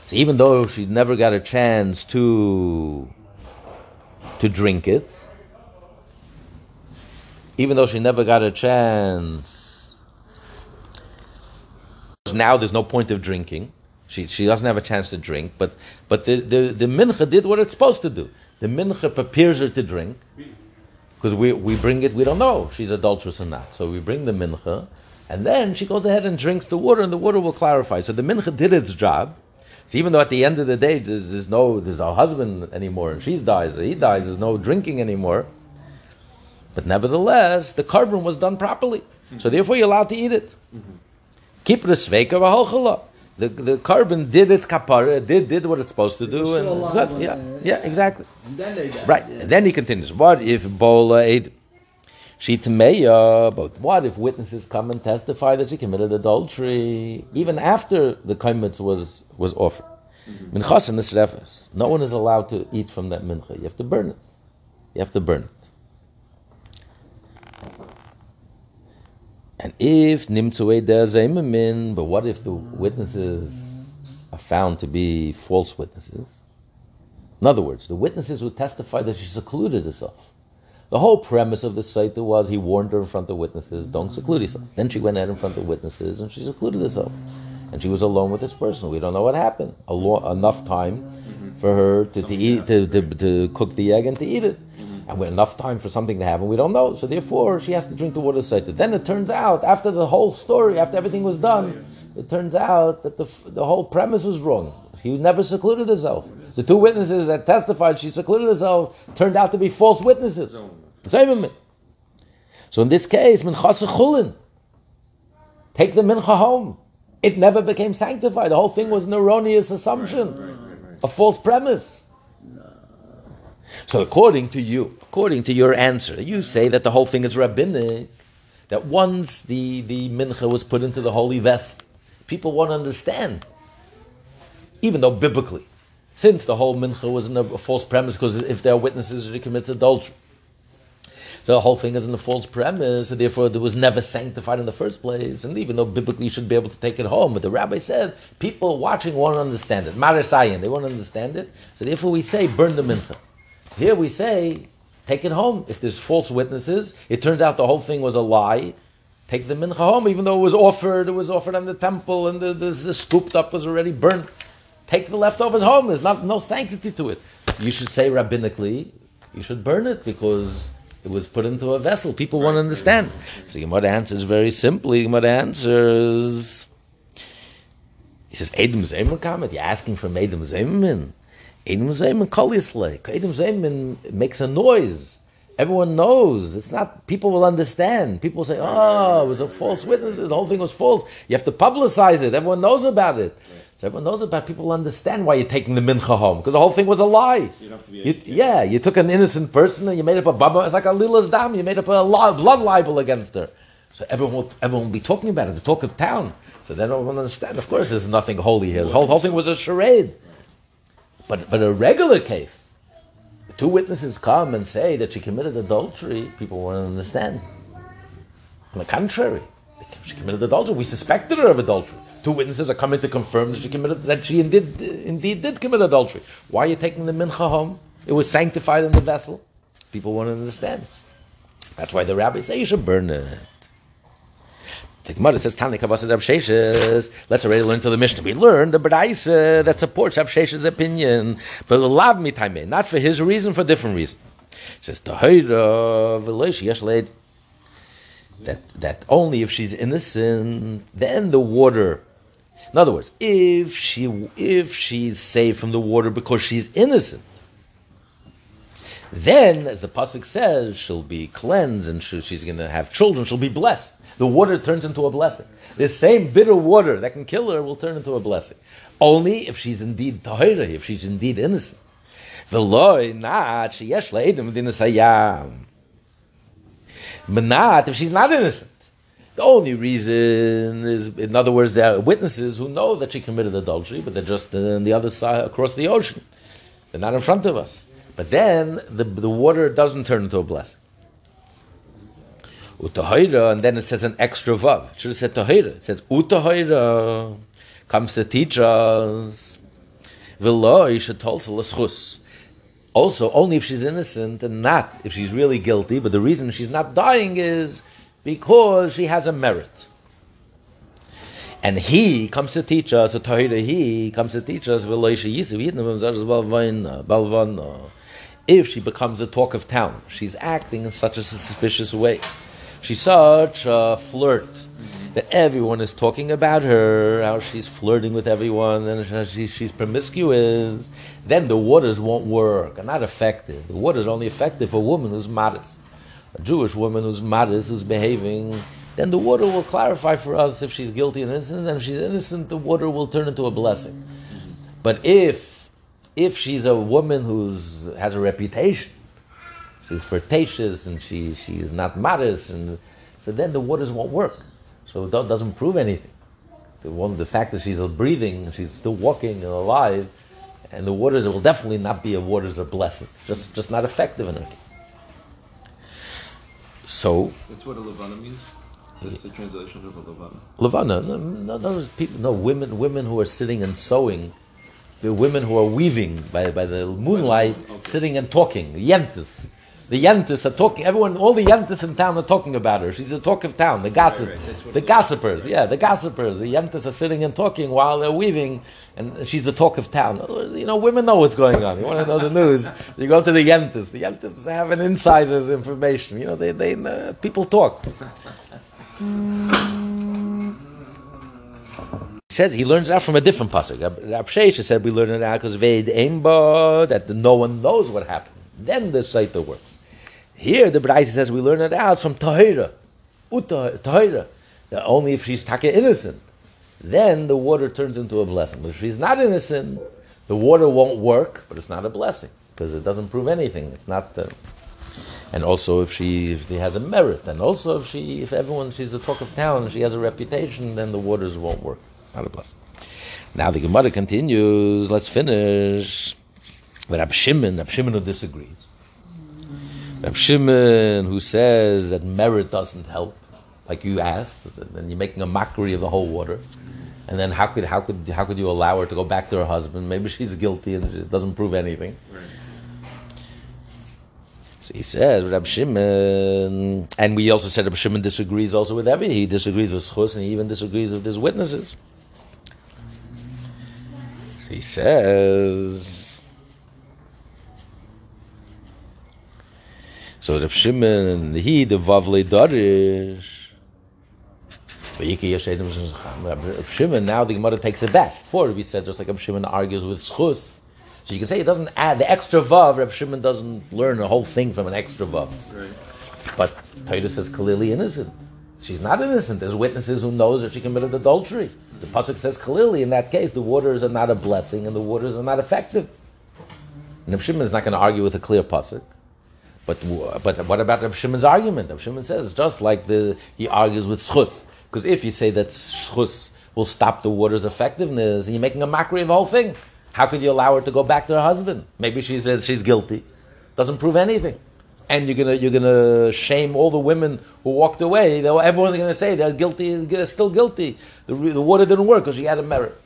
[0.02, 3.08] So even though she never got a chance to
[4.40, 5.08] to drink it,
[7.56, 9.94] even though she never got a chance,
[12.32, 13.72] now there's no point of drinking.
[14.08, 15.72] She, she doesn't have a chance to drink, but
[16.08, 18.30] but the, the, the mincha did what it's supposed to do.
[18.60, 20.18] The mincha prepares her to drink
[21.16, 23.74] because we, we bring it, we don't know if she's adulterous or not.
[23.74, 24.86] So we bring the mincha,
[25.28, 28.00] and then she goes ahead and drinks the water, and the water will clarify.
[28.00, 29.36] So the mincha did its job.
[29.88, 32.72] So even though at the end of the day there's, there's no there's no husband
[32.72, 35.46] anymore, and she dies, or he dies, there's no drinking anymore.
[36.74, 39.00] But nevertheless, the carbon was done properly.
[39.00, 39.38] Mm-hmm.
[39.38, 40.54] So therefore, you're allowed to eat it.
[41.64, 43.00] Keep the sveika v'halchala.
[43.38, 46.72] The the carbon did its kapara, did did what it's supposed to do, and still
[46.72, 47.12] alive good.
[47.12, 48.24] when yeah, yeah, exactly.
[48.46, 48.90] And then they.
[49.06, 49.24] Right.
[49.28, 49.40] Yeah.
[49.40, 50.12] And then he continues.
[50.12, 51.52] What if Bola ate
[52.38, 53.54] she tmeya?
[53.54, 58.80] But what if witnesses come and testify that she committed adultery even after the kaimitz
[58.80, 59.86] was was offered?
[60.28, 60.56] Mm-hmm.
[60.56, 61.68] Minchas and nisrefes.
[61.72, 63.56] No one is allowed to eat from that mincha.
[63.56, 64.18] You have to burn it.
[64.94, 65.50] You have to burn it.
[69.58, 73.92] And if nimtzue min, but what if the witnesses
[74.32, 76.40] are found to be false witnesses?
[77.40, 80.25] In other words, the witnesses would testify that she secluded herself.
[80.88, 84.10] The whole premise of the Sotah was he warned her in front of witnesses, don't
[84.10, 84.64] seclude yourself.
[84.76, 87.10] Then she went out in front of witnesses and she secluded herself.
[87.72, 88.90] And she was alone with this person.
[88.90, 89.74] We don't know what happened.
[89.88, 91.04] A lo- enough time
[91.56, 94.60] for her to, to eat to, to, to cook the egg and to eat it.
[94.60, 95.10] Mm-hmm.
[95.10, 96.94] And with enough time for something to happen, we don't know.
[96.94, 98.76] So therefore, she has to drink the water Sotah.
[98.76, 101.84] Then it turns out, after the whole story, after everything was done,
[102.16, 104.72] it turns out that the, f- the whole premise was wrong.
[105.02, 106.28] He never secluded herself.
[106.56, 110.60] The two witnesses that testified she secluded herself turned out to be false witnesses.
[112.70, 114.34] So in this case, minchas chulin.
[115.74, 116.78] Take the mincha home.
[117.22, 118.50] It never became sanctified.
[118.50, 122.06] The whole thing was an erroneous assumption, a false premise.
[123.84, 127.36] So according to you, according to your answer, you say that the whole thing is
[127.36, 128.08] rabbinic.
[128.68, 131.78] That once the, the mincha was put into the holy vessel,
[132.26, 133.46] people won't understand.
[134.82, 135.64] Even though biblically,
[136.16, 139.38] since the whole mincha was in a, false premise, because if there are witnesses, she
[139.38, 140.14] commits adultery.
[141.44, 144.58] So the whole thing is in a false premise, and therefore it was never sanctified
[144.58, 145.44] in the first place.
[145.44, 147.78] And even though biblically you should be able to take it home, but the rabbi
[147.78, 149.94] said people watching won't understand it.
[149.94, 151.52] Marasayan, they won't understand it.
[151.76, 153.16] So therefore we say burn the mincha.
[153.76, 154.66] Here we say
[155.06, 155.66] take it home.
[155.68, 158.72] If there's false witnesses, it turns out the whole thing was a lie.
[159.28, 161.08] Take the mincha home, even though it was offered.
[161.08, 164.28] It was offered on the temple, and the, the, the scooped up was already burnt.
[164.86, 165.88] Take the leftovers home.
[165.88, 167.20] There's not no sanctity to it.
[167.58, 168.90] You should say rabbinically,
[169.34, 170.70] you should burn it because
[171.04, 172.12] it was put into a vessel.
[172.12, 173.10] People won't understand.
[173.48, 175.02] So Gemara answers very simply.
[175.02, 176.66] Gemara answers.
[178.28, 179.52] He says, Edom Zemer comment.
[179.52, 181.12] You're asking from Edom Zemerman.
[181.66, 181.88] Edom
[182.26, 183.08] Kolisle.
[183.08, 185.18] Edom Zemerman makes a noise.
[185.58, 186.54] Everyone knows.
[186.54, 188.20] It's not, people will understand.
[188.20, 190.18] People say, oh, it was a false witness.
[190.18, 191.04] The whole thing was false.
[191.28, 192.34] You have to publicize it.
[192.34, 193.36] Everyone knows about it.
[193.78, 194.46] So everyone knows about it.
[194.46, 196.38] People understand why you're taking the mincha home.
[196.38, 197.50] Because the whole thing was a lie.
[197.60, 200.16] You don't have to be You- yeah, you took an innocent person and you made
[200.16, 200.60] up a baba.
[200.60, 201.54] It's like a lila's dam.
[201.54, 203.50] You made up a blood libel against her.
[203.92, 205.54] So everyone will, everyone will be talking about it.
[205.56, 206.32] The talk of town.
[206.64, 207.58] So everyone will understand.
[207.58, 208.84] Of course, there's nothing holy here.
[208.84, 210.14] The whole, whole thing was a charade.
[211.28, 212.70] But but a regular case,
[213.56, 216.32] two witnesses come and say that she committed adultery.
[216.38, 217.40] People won't understand.
[218.72, 219.42] On the contrary,
[220.04, 220.74] she committed adultery.
[220.74, 221.98] We suspected her of adultery.
[222.26, 225.80] Two witnesses are coming to confirm that she committed that she indeed indeed did commit
[225.80, 226.22] adultery.
[226.48, 227.78] Why are you taking the mincha home?
[228.04, 229.40] It was sanctified in the vessel.
[229.92, 230.84] People won't understand.
[231.76, 233.38] That's why the rabbis say you should burn it.
[235.04, 235.78] The Gemara says, Tani.
[235.78, 238.24] Let's already learn to the Mishnah.
[238.24, 243.22] We learned the Baraisa that supports Avsheshes' opinion, but love me time not for his
[243.22, 244.18] reason, for different reason.
[244.50, 245.00] He says.
[248.46, 252.02] That, that only if she's innocent, then the water.
[252.72, 257.22] In other words, if she if she's saved from the water because she's innocent,
[259.12, 263.24] then, as the pasuk says, she'll be cleansed and she, she's going to have children.
[263.24, 263.94] She'll be blessed.
[264.18, 265.46] The water turns into a blessing.
[265.76, 268.58] The same bitter water that can kill her will turn into a blessing.
[269.00, 271.80] Only if she's indeed tahira, if she's indeed innocent.
[272.50, 272.64] But
[277.44, 278.70] not if she's not innocent.
[279.36, 283.54] The only reason is, in other words, there are witnesses who know that she committed
[283.54, 286.22] adultery, but they're just on the other side, across the ocean.
[286.90, 287.84] They're not in front of us.
[288.16, 290.80] But then the, the water doesn't turn into a blessing.
[292.80, 294.92] Utahira, and then it says an extra vav.
[294.92, 295.76] It should have said tahira.
[295.76, 297.36] It says utahira
[297.88, 299.58] comes to teach us.
[300.40, 302.20] V'lo should l'schus.
[302.94, 305.98] Also, only if she's innocent and not if she's really guilty.
[305.98, 307.82] But the reason she's not dying is
[308.26, 309.86] because she has a merit.
[311.62, 314.90] And he comes to teach us, a Tahira, he comes to teach us, uh,
[317.62, 317.78] uh,
[318.48, 322.18] if she becomes a talk of town, she's acting in such a suspicious way.
[322.82, 324.66] She's such a flirt
[325.14, 330.90] that everyone is talking about her, how she's flirting with everyone, and she, she's promiscuous.
[331.24, 333.68] Then the waters won't work, are not effective.
[333.68, 335.80] The water is only effective for a woman who's modest,
[336.38, 338.60] a Jewish woman who's modest, who's behaving.
[338.96, 341.66] Then the water will clarify for us if she's guilty and innocent.
[341.68, 344.04] And if she's innocent, the water will turn into a blessing.
[344.82, 345.70] But if
[346.14, 347.58] if she's a woman who
[347.98, 348.90] has a reputation
[349.88, 352.78] she's flirtatious and she, she is not modest, and
[353.20, 354.38] so then the waters won't work.
[354.86, 356.10] So it doesn't prove anything.
[356.82, 360.08] The, one, the fact that she's breathing, she's still walking and alive,
[360.72, 364.32] and the waters will definitely not be a waters of blessing, just, just not effective
[364.34, 364.65] case.
[366.86, 367.32] So.
[367.48, 368.40] That's what a levana means?
[369.02, 370.36] That's the translation of a levana.
[370.58, 374.32] Levana, no, no, those people, no, women, women who are sitting and sewing,
[375.02, 377.80] the women who are weaving by, by the moonlight, okay.
[377.82, 379.48] sitting and talking, yentis
[379.88, 380.84] the Yentis are talking.
[380.84, 382.92] Everyone, all the Yentis in town are talking about her.
[382.92, 383.84] She's the talk of town.
[383.84, 384.74] The gossip, right, right.
[384.74, 385.46] the gossipers.
[385.46, 386.40] Yeah, the gossipers.
[386.40, 388.62] The Yentis are sitting and talking while they're weaving,
[388.96, 390.24] and she's the talk of town.
[390.56, 391.78] You know, women know what's going on.
[391.78, 392.68] You want to know the news?
[392.96, 393.90] You go to the Yentis.
[393.90, 396.18] The Yentis have an insider's information.
[396.18, 397.84] You know, they, they uh, people talk.
[402.28, 403.80] He says he learns that from a different pasuk.
[404.10, 408.34] Rab Shesha said we learn it out because Veid that no one knows what happened.
[408.58, 409.75] Then the Sotah works.
[410.36, 412.70] Here the Braisa says we learn it out from Tahira.
[413.32, 414.26] Tahira.
[414.72, 416.20] Only if she's taka innocent,
[416.80, 418.62] then the water turns into a blessing.
[418.62, 419.80] But if she's not innocent,
[420.26, 423.72] the water won't work, but it's not a blessing because it doesn't prove anything.
[423.72, 424.16] It's not.
[424.18, 424.26] Uh,
[425.32, 428.70] and also if she if she has a merit, and also if she if everyone
[428.70, 431.78] she's a talk of town she has a reputation, then the waters won't work.
[432.14, 432.58] Not a blessing.
[433.34, 434.90] Now the Gemara continues.
[434.90, 436.16] Let's finish.
[436.88, 438.65] But Rab Shimon, Rab Shimon disagrees.
[440.02, 443.16] Rab Shimon who says that merit doesn't help,
[443.68, 444.44] like you asked,
[444.74, 446.38] then you're making a mockery of the whole water.
[447.08, 449.36] And then how could how could how could you allow her to go back to
[449.36, 449.88] her husband?
[449.88, 451.96] Maybe she's guilty and it doesn't prove anything.
[454.60, 459.08] So he says Rab Shimon, and we also said Rab Shimon disagrees also with every.
[459.08, 461.76] He disagrees with Schus and he even disagrees with his witnesses.
[464.38, 466.05] So he says.
[470.26, 473.52] So Reb Shimon, he, the Vavle Darish,
[474.98, 478.10] Reb Shimon, now the Gemara takes it back.
[478.10, 480.58] Before we said, just like Reb Shimon argues with Schus,
[481.04, 484.08] so you can say it doesn't add the extra Vav, Reb Shimon doesn't learn the
[484.08, 485.28] whole thing from an extra Vav.
[485.54, 486.36] Right.
[486.36, 486.52] But
[486.86, 488.12] Titus is clearly innocent.
[488.62, 489.38] She's not innocent.
[489.38, 491.50] There's witnesses who knows that she committed adultery.
[491.78, 494.80] The pasuk says clearly in that case the waters are not a blessing and the
[494.80, 495.88] waters are not effective.
[497.04, 498.82] And Reb Shimon is not going to argue with a clear pasuk.
[499.66, 499.78] But
[500.22, 501.70] but what about Rav Shimon's argument?
[501.70, 504.46] Rav Shimon says just like the he argues with schus.
[504.70, 508.66] Because if you say that schus will stop the water's effectiveness, and you're making a
[508.66, 509.54] mockery of the whole thing,
[509.92, 511.66] how could you allow her to go back to her husband?
[511.78, 513.04] Maybe she says she's guilty.
[513.56, 514.38] Doesn't prove anything.
[514.88, 518.24] And you're gonna you're gonna shame all the women who walked away.
[518.24, 519.84] Everyone's gonna say they're guilty.
[519.84, 520.78] They're still guilty.
[521.06, 522.80] The, the water didn't work because she had a merit.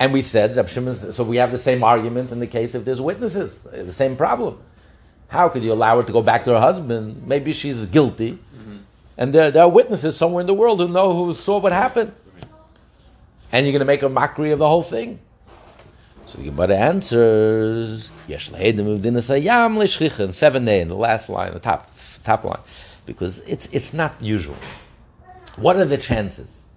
[0.00, 0.54] And we said,
[0.94, 4.58] so we have the same argument in the case if there's witnesses, the same problem.
[5.34, 7.26] How could you allow her to go back to her husband?
[7.26, 8.38] Maybe she's guilty.
[8.56, 8.76] Mm-hmm.
[9.18, 12.12] And there, there are witnesses somewhere in the world who know, who saw what happened.
[13.50, 15.18] And you're going to make a mockery of the whole thing.
[16.26, 18.84] So the Gemara answers, Yesh seven
[20.64, 21.90] day in the last line, the top,
[22.22, 22.60] top line.
[23.04, 24.56] Because it's, it's not usual.
[25.56, 26.68] What are the chances?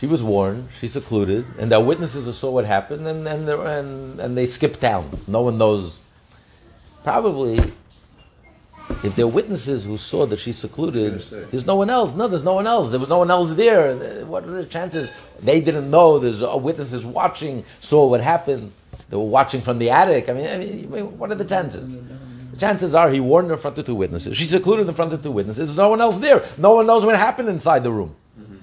[0.00, 3.48] She was warned, she's secluded, and there are witnesses who saw what happened, and, and,
[3.48, 5.08] and, and they skip town.
[5.28, 6.02] No one knows
[7.08, 7.56] probably
[9.02, 12.14] if there are witnesses who saw that she's secluded, there's no one else.
[12.14, 12.90] No, there's no one else.
[12.90, 13.96] There was no one else there.
[14.26, 15.10] What are the chances?
[15.40, 16.18] They didn't know.
[16.18, 18.72] There's witnesses watching, saw what happened.
[19.08, 20.28] They were watching from the attic.
[20.28, 21.96] I mean, I mean, what are the chances?
[22.50, 24.36] The chances are he warned her in front of two witnesses.
[24.36, 25.68] She's secluded in front of two witnesses.
[25.68, 26.42] There's no one else there.
[26.58, 28.14] No one knows what happened inside the room.
[28.38, 28.56] Mm-hmm.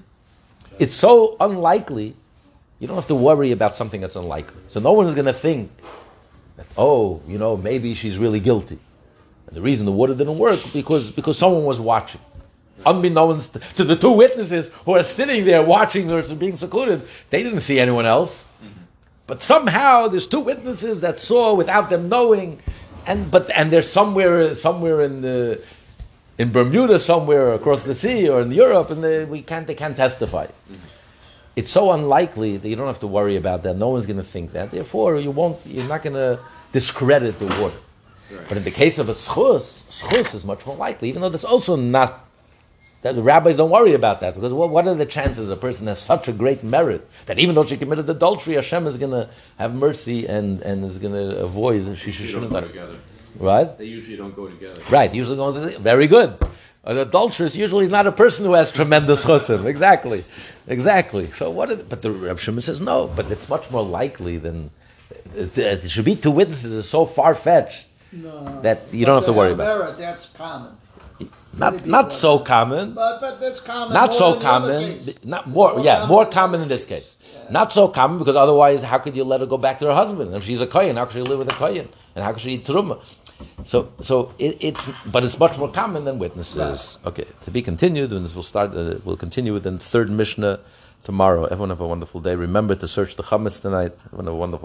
[0.78, 2.14] It's so unlikely.
[2.78, 4.60] You don't have to worry about something that's unlikely.
[4.68, 5.72] So no one is going to think
[6.56, 8.78] That, oh, you know, maybe she's really guilty.
[9.46, 12.20] And the reason the water didn't work because because someone was watching.
[12.84, 17.60] Unbeknownst to the two witnesses who are sitting there watching her being secluded, they didn't
[17.60, 18.50] see anyone else.
[19.26, 22.60] But somehow there's two witnesses that saw without them knowing,
[23.06, 25.60] and but and they're somewhere somewhere in the
[26.38, 29.96] in Bermuda somewhere across the sea or in Europe, and they, we can't they can't
[29.96, 30.46] testify.
[31.56, 33.76] It's so unlikely that you don't have to worry about that.
[33.76, 34.70] No one's going to think that.
[34.70, 35.58] Therefore, you won't.
[35.66, 36.38] You're not going to
[36.72, 37.78] discredit the water.
[38.48, 41.44] But in the case of a schus, schus is much more likely, even though there's
[41.44, 42.26] also not
[43.02, 45.86] that the rabbis don't worry about that because what, what are the chances a person
[45.86, 49.28] has such a great merit that even though she committed adultery, Hashem is going to
[49.58, 52.96] have mercy and, and is going to avoid she Usually shouldn't don't go together.
[53.38, 53.78] right.
[53.78, 54.82] They usually don't go together.
[54.90, 56.36] Right, usually going to the, very good.
[56.86, 59.64] An adulteress usually is not a person who has tremendous chusim.
[59.66, 60.24] Exactly,
[60.68, 61.30] exactly.
[61.32, 61.68] So what?
[61.68, 63.08] The, but the Reb Shimon says no.
[63.08, 64.70] But it's much more likely than
[65.34, 68.60] it, it should be two witnesses is so far fetched No.
[68.62, 69.66] that you don't have to worry about.
[69.80, 70.72] merit, That's common.
[71.58, 72.92] Not not so common.
[72.92, 73.94] But, but that's common.
[73.94, 75.14] Not so than the other common.
[75.24, 75.72] Not more.
[75.74, 77.16] More Yeah, common more common in this case.
[77.50, 80.34] Not so common because otherwise, how could you let her go back to her husband?
[80.34, 81.88] If she's a kohen, how could she live with a kohen?
[82.14, 82.98] And how could she eat truma?
[83.64, 86.98] So, so it, it's, but it's much more common than witnesses.
[87.04, 88.74] Okay, to be continued, and we'll start.
[88.74, 90.60] Uh, we'll continue with the third mishnah
[91.02, 91.44] tomorrow.
[91.44, 92.34] Everyone have a wonderful day.
[92.34, 93.92] Remember to search the chametz tonight.
[94.06, 94.64] Everyone have a wonderful.